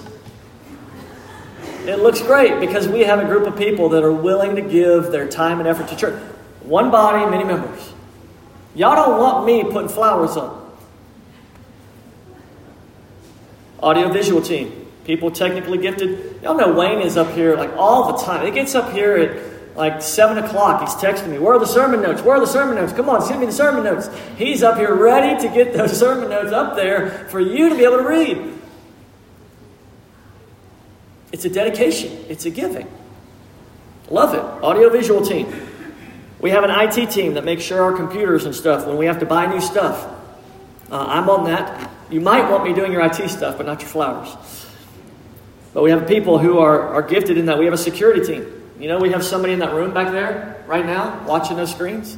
It 1.86 2.00
looks 2.00 2.20
great 2.20 2.60
because 2.60 2.86
we 2.88 3.00
have 3.00 3.18
a 3.18 3.24
group 3.24 3.46
of 3.46 3.56
people 3.56 3.88
that 3.90 4.02
are 4.02 4.12
willing 4.12 4.56
to 4.56 4.62
give 4.62 5.10
their 5.10 5.28
time 5.28 5.60
and 5.60 5.68
effort 5.68 5.88
to 5.88 5.96
church. 5.96 6.20
One 6.62 6.90
body, 6.90 7.28
many 7.30 7.44
members. 7.44 7.92
Y'all 8.74 8.94
don't 8.94 9.18
want 9.18 9.46
me 9.46 9.64
putting 9.64 9.88
flowers 9.88 10.36
up. 10.36 10.78
Audiovisual 13.82 14.42
team. 14.42 14.86
People 15.04 15.30
technically 15.30 15.78
gifted. 15.78 16.42
Y'all 16.42 16.56
know 16.56 16.72
Wayne 16.72 17.00
is 17.00 17.16
up 17.16 17.32
here 17.34 17.56
like 17.56 17.72
all 17.76 18.12
the 18.12 18.24
time. 18.24 18.44
He 18.44 18.52
gets 18.52 18.74
up 18.74 18.92
here 18.92 19.16
at 19.16 19.76
like 19.76 20.02
7 20.02 20.38
o'clock. 20.44 20.82
He's 20.82 20.90
texting 20.90 21.28
me, 21.28 21.38
Where 21.38 21.54
are 21.54 21.58
the 21.58 21.66
sermon 21.66 22.02
notes? 22.02 22.20
Where 22.20 22.36
are 22.36 22.40
the 22.40 22.46
sermon 22.46 22.76
notes? 22.76 22.92
Come 22.92 23.08
on, 23.08 23.22
send 23.22 23.40
me 23.40 23.46
the 23.46 23.52
sermon 23.52 23.84
notes. 23.84 24.10
He's 24.36 24.62
up 24.62 24.76
here 24.76 24.94
ready 24.94 25.40
to 25.48 25.52
get 25.52 25.72
those 25.72 25.98
sermon 25.98 26.28
notes 26.28 26.52
up 26.52 26.76
there 26.76 27.26
for 27.30 27.40
you 27.40 27.70
to 27.70 27.74
be 27.74 27.84
able 27.84 27.98
to 27.98 28.06
read. 28.06 28.59
It's 31.32 31.44
a 31.44 31.50
dedication, 31.50 32.24
it's 32.28 32.44
a 32.44 32.50
giving. 32.50 32.88
Love 34.08 34.34
it. 34.34 34.40
Audiovisual 34.40 35.24
team. 35.24 35.46
We 36.40 36.50
have 36.50 36.64
an 36.64 36.70
IT 36.70 37.10
team 37.10 37.34
that 37.34 37.44
makes 37.44 37.62
sure 37.62 37.82
our 37.82 37.92
computers 37.92 38.44
and 38.44 38.54
stuff 38.54 38.86
when 38.86 38.96
we 38.96 39.06
have 39.06 39.20
to 39.20 39.26
buy 39.26 39.46
new 39.46 39.60
stuff. 39.60 40.08
Uh, 40.90 41.04
I'm 41.06 41.30
on 41.30 41.44
that. 41.44 41.90
You 42.10 42.20
might 42.20 42.50
want 42.50 42.64
me 42.64 42.72
doing 42.72 42.90
your 42.90 43.04
IT 43.04 43.28
stuff, 43.28 43.56
but 43.56 43.66
not 43.66 43.80
your 43.80 43.88
flowers. 43.88 44.34
But 45.72 45.84
we 45.84 45.90
have 45.90 46.08
people 46.08 46.38
who 46.38 46.58
are, 46.58 46.88
are 46.88 47.02
gifted 47.02 47.38
in 47.38 47.46
that. 47.46 47.58
We 47.58 47.66
have 47.66 47.74
a 47.74 47.78
security 47.78 48.24
team. 48.24 48.60
You 48.80 48.88
know, 48.88 48.98
we 48.98 49.10
have 49.10 49.22
somebody 49.22 49.52
in 49.52 49.60
that 49.60 49.74
room 49.74 49.94
back 49.94 50.10
there 50.10 50.64
right 50.66 50.84
now 50.84 51.24
watching 51.26 51.56
those 51.56 51.70
screens. 51.70 52.16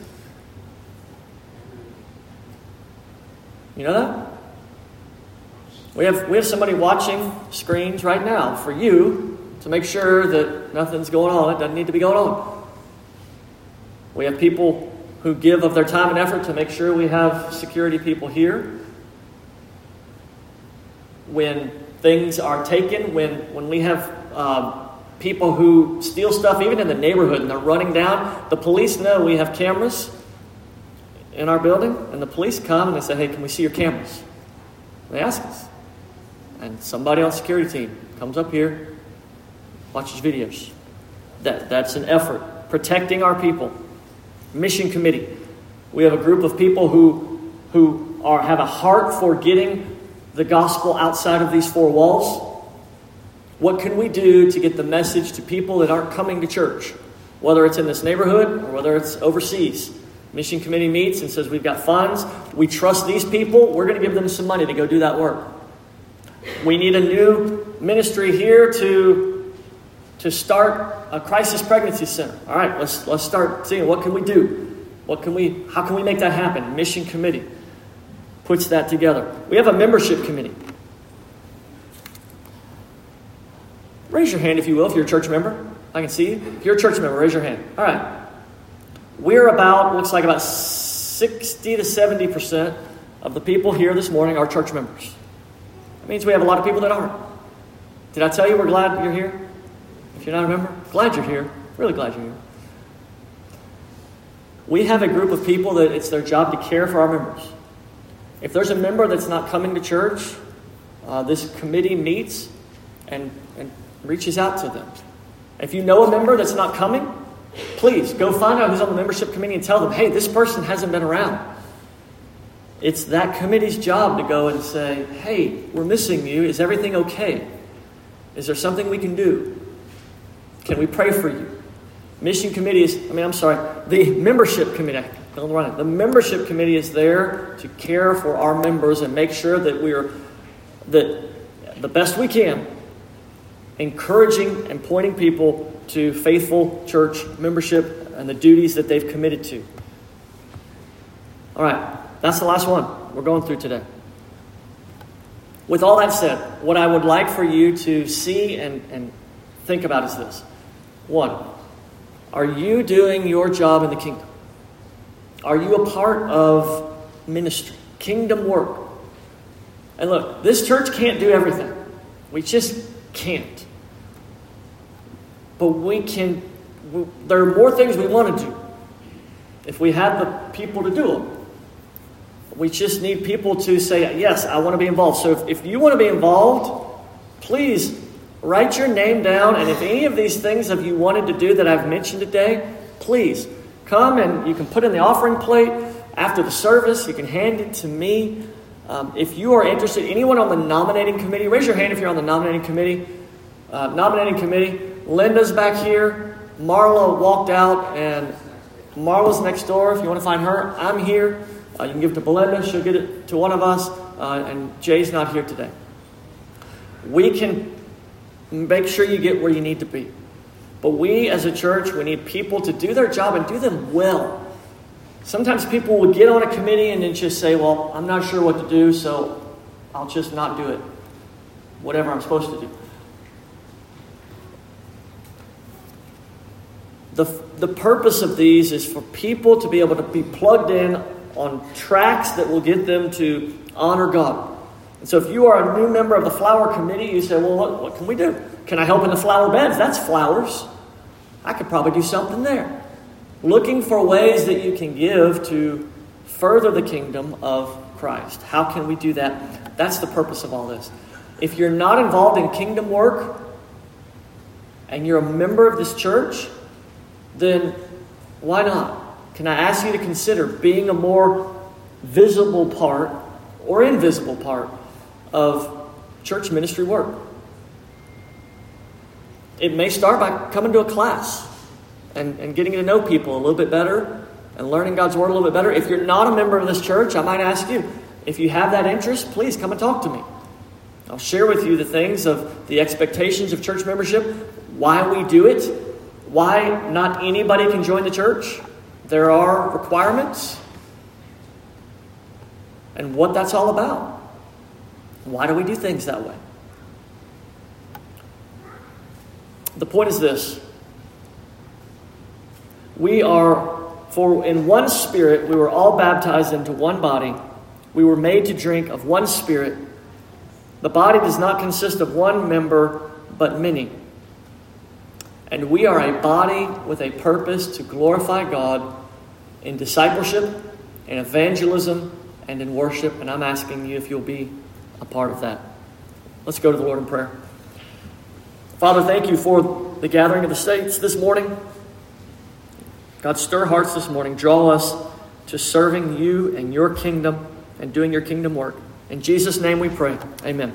You 3.77 3.85
know 3.85 3.93
that? 3.93 4.32
We 5.95 6.07
have, 6.07 6.29
we 6.29 6.37
have 6.37 6.47
somebody 6.47 6.73
watching 6.73 7.33
screens 7.51 8.03
right 8.03 8.25
now 8.25 8.57
for 8.57 8.73
you 8.73 9.39
to 9.61 9.69
make 9.69 9.85
sure 9.85 10.27
that 10.27 10.73
nothing's 10.73 11.11
going 11.11 11.35
on. 11.35 11.55
It 11.55 11.59
doesn't 11.59 11.75
need 11.75 11.87
to 11.87 11.93
be 11.93 11.99
going 11.99 12.17
on. 12.17 12.69
We 14.15 14.25
have 14.25 14.39
people 14.39 14.91
who 15.23 15.35
give 15.35 15.63
of 15.63 15.75
their 15.75 15.85
time 15.85 16.09
and 16.09 16.19
effort 16.19 16.45
to 16.45 16.55
make 16.55 16.71
sure 16.71 16.95
we 16.95 17.09
have 17.09 17.53
security 17.53 17.99
people 17.99 18.29
here. 18.29 18.81
When 21.27 21.71
things 22.01 22.41
are 22.41 22.65
taken, 22.65 23.15
when, 23.15 23.55
when 23.55 23.69
we 23.69 23.81
have 23.81 24.11
uh, 24.35 24.89
people 25.21 25.55
who 25.55 26.03
steal 26.03 26.33
stuff, 26.33 26.61
even 26.63 26.81
in 26.81 26.89
the 26.89 26.95
neighborhood, 26.95 27.43
and 27.43 27.51
they're 27.51 27.59
running 27.59 27.93
down, 27.93 28.49
the 28.49 28.57
police 28.57 28.99
know 28.99 29.25
we 29.25 29.37
have 29.37 29.55
cameras 29.55 30.11
in 31.35 31.49
our 31.49 31.59
building, 31.59 31.97
and 32.13 32.21
the 32.21 32.27
police 32.27 32.59
come 32.59 32.89
and 32.89 32.97
they 32.97 33.01
say, 33.01 33.15
Hey, 33.15 33.29
can 33.29 33.41
we 33.43 33.49
see 33.49 33.63
your 33.63 33.71
cameras? 33.71 34.23
They 35.11 35.21
ask 35.21 35.43
us. 35.43 35.67
And 36.63 36.81
somebody 36.81 37.23
on 37.23 37.33
security 37.33 37.69
team 37.69 37.99
comes 38.19 38.39
up 38.39 38.51
here, 38.51 38.97
watches 39.93 40.21
videos. 40.21 40.71
That, 41.43 41.69
that's 41.69 41.97
an 41.97 42.07
effort. 42.07 42.71
Protecting 42.71 43.23
our 43.23 43.39
people. 43.39 43.73
Mission 44.55 44.91
committee. 44.91 45.29
We 45.93 46.05
have 46.05 46.13
a 46.13 46.23
group 46.23 46.45
of 46.45 46.57
people 46.57 46.89
who, 46.89 47.53
who 47.73 48.23
are, 48.25 48.41
have 48.41 48.61
a 48.61 48.67
heart 48.67 49.13
for 49.21 49.35
getting 49.35 49.99
the 50.35 50.45
gospel 50.45 50.97
outside 50.97 51.43
of 51.43 51.53
these 51.53 51.71
four 51.71 51.91
walls? 51.91 52.49
What 53.59 53.81
can 53.81 53.97
we 53.97 54.09
do 54.09 54.51
to 54.51 54.61
get 54.61 54.77
the 54.77 54.83
message 54.83 55.33
to 55.33 55.43
people 55.43 55.79
that 55.79 55.91
aren't 55.91 56.13
coming 56.13 56.41
to 56.41 56.47
church, 56.47 56.91
whether 57.41 57.67
it's 57.67 57.79
in 57.79 57.87
this 57.87 58.03
neighborhood 58.03 58.65
or 58.65 58.71
whether 58.71 58.97
it's 58.97 59.17
overseas? 59.17 59.93
Mission 60.33 60.61
committee 60.61 60.89
meets 60.89 61.21
and 61.21 61.31
says, 61.31 61.49
We've 61.49 61.63
got 61.63 61.81
funds. 61.81 62.25
We 62.55 62.67
trust 62.67 63.07
these 63.07 63.25
people. 63.25 63.73
We're 63.73 63.87
going 63.87 64.01
to 64.01 64.07
give 64.07 64.15
them 64.15 64.29
some 64.29 64.47
money 64.47 64.65
to 64.65 64.73
go 64.73 64.87
do 64.87 65.01
that 65.01 65.19
work. 65.19 65.52
We 66.65 66.77
need 66.77 66.97
a 66.97 67.01
new 67.01 67.77
ministry 67.81 68.37
here 68.37 68.73
to, 68.73 69.55
to 70.21 70.31
start 70.31 71.07
a 71.11 71.21
crisis 71.21 71.63
pregnancy 71.63 72.07
center. 72.07 72.39
All 72.49 72.57
right, 72.57 72.79
let's, 72.79 73.07
let's 73.07 73.23
start 73.23 73.67
seeing 73.67 73.87
what 73.87 74.03
can 74.03 74.15
we 74.15 74.23
do? 74.23 74.69
What 75.07 75.23
can 75.23 75.35
we, 75.35 75.65
how 75.73 75.87
can 75.87 75.97
we 75.97 76.03
make 76.03 76.21
that 76.21 76.33
happen? 76.33 76.77
Mission 76.77 77.05
committee 77.05 77.45
puts 78.45 78.67
that 78.69 78.89
together. 78.89 79.35
We 79.49 79.57
have 79.57 79.67
a 79.67 79.73
membership 79.73 80.25
committee. 80.25 80.55
Raise 84.11 84.31
your 84.31 84.41
hand 84.41 84.59
if 84.59 84.67
you 84.67 84.77
will, 84.77 84.87
if 84.87 84.95
you're 84.95 85.05
a 85.05 85.09
church 85.09 85.29
member. 85.29 85.69
I 85.95 86.01
can 86.01 86.11
see 86.11 86.31
you. 86.31 86.57
If 86.59 86.65
you're 86.65 86.77
a 86.77 86.79
church 86.79 86.99
member, 86.99 87.19
raise 87.19 87.33
your 87.33 87.43
hand. 87.43 87.65
All 87.77 87.85
right. 87.85 88.21
We're 89.19 89.49
about, 89.49 89.95
looks 89.95 90.13
like 90.13 90.25
about 90.25 90.43
60 90.43 91.77
to 91.77 91.83
70% 91.83 92.77
of 93.23 93.35
the 93.35 93.41
people 93.41 93.73
here 93.73 93.95
this 93.95 94.11
morning 94.11 94.37
are 94.37 94.47
church 94.47 94.73
members. 94.73 95.15
That 96.03 96.09
means 96.09 96.27
we 96.27 96.33
have 96.33 96.43
a 96.43 96.45
lot 96.45 96.59
of 96.59 96.65
people 96.65 96.81
that 96.81 96.91
aren't. 96.91 97.13
Did 98.13 98.25
I 98.25 98.29
tell 98.29 98.49
you 98.49 98.59
we're 98.59 98.67
glad 98.67 99.03
you're 99.05 99.13
here? 99.13 99.49
If 100.17 100.27
you're 100.27 100.35
not 100.35 100.45
a 100.45 100.49
member, 100.49 100.75
glad 100.91 101.15
you're 101.15 101.25
here. 101.25 101.49
Really 101.79 101.93
glad 101.93 102.15
you're 102.15 102.25
here. 102.25 102.37
We 104.67 104.87
have 104.87 105.03
a 105.03 105.09
group 105.09 105.31
of 105.31 105.47
people 105.47 105.75
that 105.75 105.93
it's 105.93 106.09
their 106.09 106.21
job 106.21 106.53
to 106.53 106.69
care 106.69 106.89
for 106.89 107.01
our 107.01 107.09
members. 107.09 107.49
If 108.41 108.53
there's 108.53 108.71
a 108.71 108.75
member 108.75 109.07
that's 109.07 109.29
not 109.29 109.49
coming 109.51 109.77
to 109.77 109.81
church, 109.81 110.35
uh, 111.07 111.23
this 111.23 111.55
committee 111.61 111.95
meets 111.95 112.49
and, 113.07 113.31
and 113.57 113.71
reaches 114.03 114.39
out 114.39 114.59
to 114.59 114.69
them. 114.69 114.91
If 115.61 115.73
you 115.73 115.85
know 115.85 116.05
a 116.05 116.11
member 116.11 116.37
that's 116.37 116.55
not 116.55 116.75
coming, 116.75 117.07
please 117.77 118.13
go 118.13 118.33
find 118.33 118.61
out 118.61 118.71
who's 118.71 118.81
on 118.81 118.89
the 118.89 118.97
membership 118.97 119.33
committee 119.33 119.55
and 119.55 119.63
tell 119.63 119.79
them, 119.79 119.93
hey, 119.93 120.11
this 120.11 120.27
person 120.27 120.65
hasn't 120.65 120.91
been 120.91 121.03
around. 121.03 121.57
It's 122.83 123.05
that 123.05 123.39
committee's 123.39 123.79
job 123.79 124.19
to 124.19 124.25
go 124.25 124.49
and 124.49 124.61
say, 124.61 125.05
hey, 125.05 125.63
we're 125.73 125.85
missing 125.85 126.27
you. 126.27 126.43
Is 126.43 126.59
everything 126.59 126.97
okay? 126.97 127.47
Is 128.35 128.47
there 128.47 128.57
something 128.57 128.91
we 128.91 128.99
can 128.99 129.15
do? 129.15 129.59
Can 130.65 130.79
we 130.79 130.87
pray 130.87 131.13
for 131.13 131.29
you? 131.29 131.63
Mission 132.21 132.53
committee 132.53 132.83
is, 132.83 132.97
I 132.97 133.15
mean, 133.15 133.25
I'm 133.25 133.33
sorry, 133.33 133.89
the 133.89 134.11
membership 134.11 134.75
committee. 134.75 135.09
The 135.35 135.85
membership 135.85 136.47
committee 136.47 136.77
is 136.77 136.93
there 136.93 137.57
to 137.61 137.69
care 137.69 138.15
for 138.15 138.37
our 138.37 138.61
members 138.61 139.01
and 139.01 139.15
make 139.15 139.33
sure 139.33 139.59
that 139.59 139.83
we 139.83 139.93
are, 139.93 140.11
that 140.89 141.81
the 141.81 141.89
best 141.89 142.19
we 142.19 142.29
can, 142.29 142.67
encouraging 143.79 144.71
and 144.71 144.83
pointing 144.83 145.15
people 145.15 145.73
to 145.89 146.13
faithful 146.13 146.85
church 146.87 147.25
membership 147.39 148.13
and 148.17 148.29
the 148.29 148.35
duties 148.35 148.75
that 148.75 148.89
they've 148.89 149.09
committed 149.09 149.43
to. 149.45 149.65
All 151.57 151.65
right, 151.65 151.99
that's 152.23 152.39
the 152.39 152.47
last 152.47 152.67
one 152.67 153.15
we're 153.15 153.23
going 153.23 153.43
through 153.43 153.59
today. 153.59 153.83
With 155.69 155.83
all 155.83 155.99
that 155.99 156.13
said, 156.13 156.39
what 156.63 156.77
I 156.77 156.87
would 156.87 157.05
like 157.05 157.29
for 157.29 157.45
you 157.45 157.77
to 157.79 158.07
see 158.07 158.57
and, 158.59 158.83
and 158.91 159.13
think 159.65 159.85
about 159.85 160.05
is 160.05 160.17
this. 160.17 160.41
One, 161.09 161.45
are 162.33 162.45
you 162.45 162.83
doing 162.83 163.27
your 163.27 163.51
job 163.51 163.83
in 163.83 163.91
the 163.91 163.97
kingdom? 163.97 164.27
Are 165.45 165.57
you 165.57 165.75
a 165.77 165.91
part 165.91 166.31
of 166.31 166.97
ministry, 167.27 167.77
kingdom 167.99 168.47
work? 168.47 168.79
And 169.99 170.11
look, 170.11 170.43
this 170.43 170.67
church 170.67 170.93
can't 170.93 171.21
do 171.21 171.31
everything. 171.31 171.73
We 172.31 172.43
just 172.43 172.89
can't. 173.13 173.67
But 175.59 175.69
we 175.69 176.03
can, 176.03 176.43
there 177.27 177.41
are 177.41 177.55
more 177.55 177.71
things 177.71 177.97
we 177.97 178.07
want 178.07 178.39
to 178.39 178.45
do 178.45 178.57
if 179.67 179.79
we 179.79 179.93
had 179.93 180.21
the 180.21 180.51
people 180.53 180.83
to 180.85 180.91
do 180.91 181.07
them. 181.07 181.32
We 182.57 182.69
just 182.69 183.03
need 183.03 183.25
people 183.25 183.57
to 183.57 183.81
say, 183.81 184.19
Yes, 184.19 184.45
I 184.45 184.59
want 184.59 184.75
to 184.75 184.79
be 184.79 184.87
involved. 184.87 185.19
So 185.19 185.31
if, 185.31 185.49
if 185.49 185.67
you 185.67 185.81
want 185.81 185.93
to 185.93 185.99
be 185.99 186.09
involved, 186.09 187.01
please 187.41 187.99
write 188.43 188.77
your 188.77 188.89
name 188.89 189.23
down. 189.23 189.57
And 189.57 189.71
if 189.71 189.81
any 189.81 190.05
of 190.05 190.17
these 190.17 190.41
things 190.41 190.69
have 190.69 190.85
you 190.85 190.97
wanted 190.97 191.27
to 191.29 191.39
do 191.39 191.55
that 191.55 191.67
I've 191.67 191.89
mentioned 191.89 192.21
today, 192.21 192.75
please 193.01 193.47
come 193.87 194.19
and 194.19 194.47
you 194.47 194.55
can 194.55 194.67
put 194.67 194.85
in 194.85 194.93
the 194.93 194.99
offering 194.99 195.37
plate 195.37 195.71
after 196.17 196.43
the 196.43 196.51
service. 196.51 197.07
You 197.07 197.15
can 197.15 197.27
hand 197.27 197.61
it 197.61 197.75
to 197.75 197.89
me. 197.89 198.47
Um, 198.89 199.15
if 199.17 199.39
you 199.39 199.55
are 199.55 199.67
interested, 199.67 200.05
anyone 200.11 200.39
on 200.39 200.49
the 200.49 200.57
nominating 200.57 201.19
committee, 201.19 201.49
raise 201.49 201.67
your 201.67 201.77
hand 201.77 201.93
if 201.93 202.01
you're 202.01 202.09
on 202.09 202.17
the 202.17 202.23
nominating 202.23 202.63
committee. 202.63 203.07
Uh, 203.71 203.87
nominating 203.89 204.39
committee, 204.39 204.79
Linda's 205.07 205.53
back 205.53 205.83
here. 205.85 206.39
Marla 206.61 207.19
walked 207.19 207.49
out, 207.51 207.97
and 207.97 208.35
Marla's 208.95 209.41
next 209.41 209.63
door. 209.63 209.95
If 209.95 210.03
you 210.03 210.09
want 210.09 210.21
to 210.21 210.25
find 210.25 210.43
her, 210.43 210.77
I'm 210.77 210.99
here. 210.99 211.47
Uh, 211.79 211.85
you 211.85 211.93
can 211.93 212.01
give 212.01 212.13
it 212.13 212.15
to 212.15 212.21
Belinda, 212.21 212.65
she'll 212.65 212.83
get 212.83 212.97
it 212.97 213.29
to 213.29 213.37
one 213.37 213.53
of 213.53 213.63
us, 213.63 213.89
uh, 214.19 214.45
and 214.47 214.81
Jay's 214.83 215.13
not 215.13 215.33
here 215.33 215.43
today. 215.43 215.71
We 217.09 217.31
can 217.39 217.75
make 218.51 218.87
sure 218.87 219.05
you 219.05 219.19
get 219.19 219.41
where 219.41 219.51
you 219.51 219.61
need 219.61 219.81
to 219.81 219.87
be. 219.87 220.11
But 220.81 220.91
we 220.91 221.29
as 221.29 221.45
a 221.45 221.53
church, 221.53 221.93
we 221.93 222.05
need 222.05 222.27
people 222.27 222.61
to 222.61 222.73
do 222.73 222.93
their 222.93 223.09
job 223.09 223.35
and 223.37 223.47
do 223.47 223.59
them 223.59 223.93
well. 223.93 224.39
Sometimes 225.25 225.65
people 225.65 225.99
will 225.99 226.13
get 226.13 226.29
on 226.29 226.43
a 226.43 226.53
committee 226.53 226.91
and 226.91 227.03
then 227.03 227.15
just 227.15 227.41
say, 227.41 227.55
Well, 227.55 227.93
I'm 227.95 228.07
not 228.07 228.29
sure 228.29 228.43
what 228.43 228.61
to 228.61 228.69
do, 228.69 228.93
so 228.93 229.57
I'll 229.95 230.09
just 230.09 230.35
not 230.35 230.57
do 230.57 230.69
it. 230.73 230.81
Whatever 231.81 232.11
I'm 232.11 232.21
supposed 232.21 232.51
to 232.51 232.61
do. 232.61 232.71
The, 237.15 237.25
the 237.59 237.69
purpose 237.69 238.23
of 238.23 238.37
these 238.37 238.73
is 238.73 238.91
for 238.91 239.03
people 239.03 239.61
to 239.61 239.69
be 239.69 239.81
able 239.81 239.97
to 239.97 240.03
be 240.03 240.23
plugged 240.23 240.71
in 240.71 241.03
on 241.37 241.75
tracks 241.75 242.33
that 242.33 242.49
will 242.49 242.61
get 242.61 242.87
them 242.87 243.11
to 243.13 243.59
honor 243.75 244.09
God. 244.09 244.59
And 245.01 245.09
so 245.09 245.19
if 245.19 245.31
you 245.33 245.47
are 245.47 245.73
a 245.73 245.81
new 245.81 245.89
member 245.89 246.15
of 246.15 246.25
the 246.25 246.31
flower 246.31 246.73
committee, 246.73 247.07
you 247.07 247.23
say, 247.23 247.37
well, 247.37 247.57
what, 247.57 247.83
what 247.83 247.97
can 247.97 248.07
we 248.07 248.15
do? 248.15 248.41
Can 248.67 248.79
I 248.79 248.85
help 248.85 249.03
in 249.05 249.11
the 249.11 249.17
flower 249.17 249.51
beds? 249.51 249.77
That's 249.77 249.99
flowers. 249.99 250.65
I 251.45 251.53
could 251.53 251.69
probably 251.69 251.93
do 251.93 252.03
something 252.03 252.43
there. 252.43 252.83
Looking 253.43 253.83
for 253.83 254.07
ways 254.07 254.47
that 254.47 254.63
you 254.63 254.77
can 254.77 254.95
give 254.95 255.49
to 255.49 255.91
further 256.25 256.71
the 256.71 256.83
kingdom 256.83 257.37
of 257.43 257.77
Christ. 257.97 258.43
How 258.43 258.65
can 258.73 258.87
we 258.87 258.95
do 258.95 259.13
that? 259.15 259.77
That's 259.77 259.99
the 259.99 260.07
purpose 260.07 260.45
of 260.45 260.53
all 260.53 260.69
this. 260.69 260.91
If 261.41 261.59
you're 261.59 261.71
not 261.71 261.99
involved 261.99 262.39
in 262.39 262.51
kingdom 262.51 262.91
work 262.91 263.41
and 264.89 265.07
you're 265.07 265.19
a 265.19 265.33
member 265.33 265.67
of 265.67 265.79
this 265.79 265.95
church, 265.95 266.47
then 267.37 267.73
why 268.41 268.63
not? 268.63 269.02
Can 269.35 269.47
I 269.47 269.55
ask 269.55 269.85
you 269.85 269.93
to 269.93 269.99
consider 269.99 270.47
being 270.47 270.89
a 270.91 270.95
more 270.95 271.59
visible 272.03 272.67
part 272.67 273.11
or 273.67 273.83
invisible 273.83 274.37
part 274.37 274.69
of 275.33 275.91
church 276.23 276.51
ministry 276.51 276.85
work? 276.85 277.17
It 279.59 279.75
may 279.75 279.91
start 279.91 280.21
by 280.21 280.51
coming 280.51 280.73
to 280.73 280.81
a 280.81 280.85
class 280.85 281.49
and, 282.15 282.39
and 282.41 282.55
getting 282.55 282.73
to 282.73 282.83
know 282.83 283.01
people 283.01 283.37
a 283.37 283.39
little 283.39 283.55
bit 283.55 283.71
better 283.71 284.27
and 284.57 284.71
learning 284.71 284.97
God's 284.97 285.17
Word 285.17 285.31
a 285.31 285.33
little 285.33 285.49
bit 285.49 285.55
better. 285.55 285.71
If 285.71 285.89
you're 285.89 286.05
not 286.05 286.27
a 286.27 286.37
member 286.37 286.59
of 286.59 286.67
this 286.67 286.81
church, 286.81 287.15
I 287.15 287.23
might 287.23 287.41
ask 287.41 287.71
you, 287.71 287.91
if 288.27 288.39
you 288.39 288.51
have 288.51 288.73
that 288.73 288.87
interest, 288.87 289.31
please 289.33 289.57
come 289.57 289.71
and 289.71 289.81
talk 289.81 290.03
to 290.03 290.11
me. 290.11 290.23
I'll 291.09 291.19
share 291.19 291.47
with 291.47 291.65
you 291.65 291.77
the 291.77 291.85
things 291.85 292.27
of 292.27 292.69
the 292.69 292.81
expectations 292.81 293.53
of 293.53 293.63
church 293.63 293.85
membership, 293.87 294.25
why 294.77 295.07
we 295.07 295.29
do 295.29 295.47
it, 295.47 295.63
why 296.27 296.91
not 296.91 297.23
anybody 297.25 297.71
can 297.71 297.83
join 297.83 298.05
the 298.05 298.11
church, 298.11 298.61
there 299.13 299.31
are 299.31 299.69
requirements 299.69 300.59
and 302.97 303.15
what 303.15 303.35
that's 303.35 303.53
all 303.53 303.69
about. 303.69 304.19
Why 305.27 305.47
do 305.47 305.55
we 305.55 305.65
do 305.65 305.75
things 305.75 306.07
that 306.07 306.27
way? 306.27 306.35
The 309.77 309.85
point 309.85 310.09
is 310.09 310.19
this 310.19 310.59
we 312.97 313.21
are, 313.23 313.93
for 314.13 314.47
in 314.47 314.67
one 314.67 314.89
spirit, 314.89 315.47
we 315.47 315.57
were 315.57 315.69
all 315.69 315.99
baptized 315.99 316.55
into 316.55 316.73
one 316.73 317.03
body. 317.03 317.35
We 317.93 318.05
were 318.05 318.17
made 318.17 318.47
to 318.47 318.55
drink 318.55 318.89
of 318.89 319.05
one 319.05 319.27
spirit. 319.27 319.77
The 320.81 320.89
body 320.89 321.19
does 321.19 321.39
not 321.39 321.61
consist 321.61 322.01
of 322.01 322.15
one 322.15 322.49
member, 322.49 323.11
but 323.37 323.61
many. 323.61 323.91
And 325.51 325.69
we 325.69 325.85
are 325.85 326.01
a 326.01 326.19
body 326.23 326.65
with 326.87 327.03
a 327.03 327.11
purpose 327.11 327.77
to 327.77 327.83
glorify 327.83 328.51
God 328.51 329.01
in 329.65 329.77
discipleship, 329.77 330.45
in 331.07 331.19
evangelism, 331.19 332.19
and 332.49 332.61
in 332.61 332.75
worship. 332.75 333.21
And 333.21 333.31
I'm 333.31 333.43
asking 333.43 333.87
you 333.87 333.97
if 333.97 334.11
you'll 334.11 334.21
be 334.21 334.51
a 335.01 335.05
part 335.05 335.31
of 335.31 335.41
that. 335.41 335.61
Let's 336.45 336.59
go 336.59 336.73
to 336.73 336.79
the 336.79 336.85
Lord 336.85 336.99
in 336.99 337.07
prayer. 337.07 337.31
Father, 338.79 339.03
thank 339.03 339.31
you 339.31 339.37
for 339.37 339.63
the 340.01 340.09
gathering 340.09 340.43
of 340.43 340.51
the 340.51 340.57
saints 340.57 340.99
this 340.99 341.17
morning. 341.17 341.57
God, 343.21 343.39
stir 343.39 343.67
hearts 343.67 343.95
this 343.95 344.09
morning. 344.09 344.35
Draw 344.35 344.71
us 344.71 344.95
to 345.47 345.59
serving 345.59 346.19
you 346.19 346.57
and 346.57 346.75
your 346.75 346.93
kingdom 346.93 347.47
and 347.79 347.93
doing 347.93 348.13
your 348.13 348.23
kingdom 348.23 348.57
work. 348.57 348.77
In 349.11 349.23
Jesus' 349.23 349.61
name 349.61 349.79
we 349.79 349.89
pray. 349.89 350.19
Amen. 350.45 350.75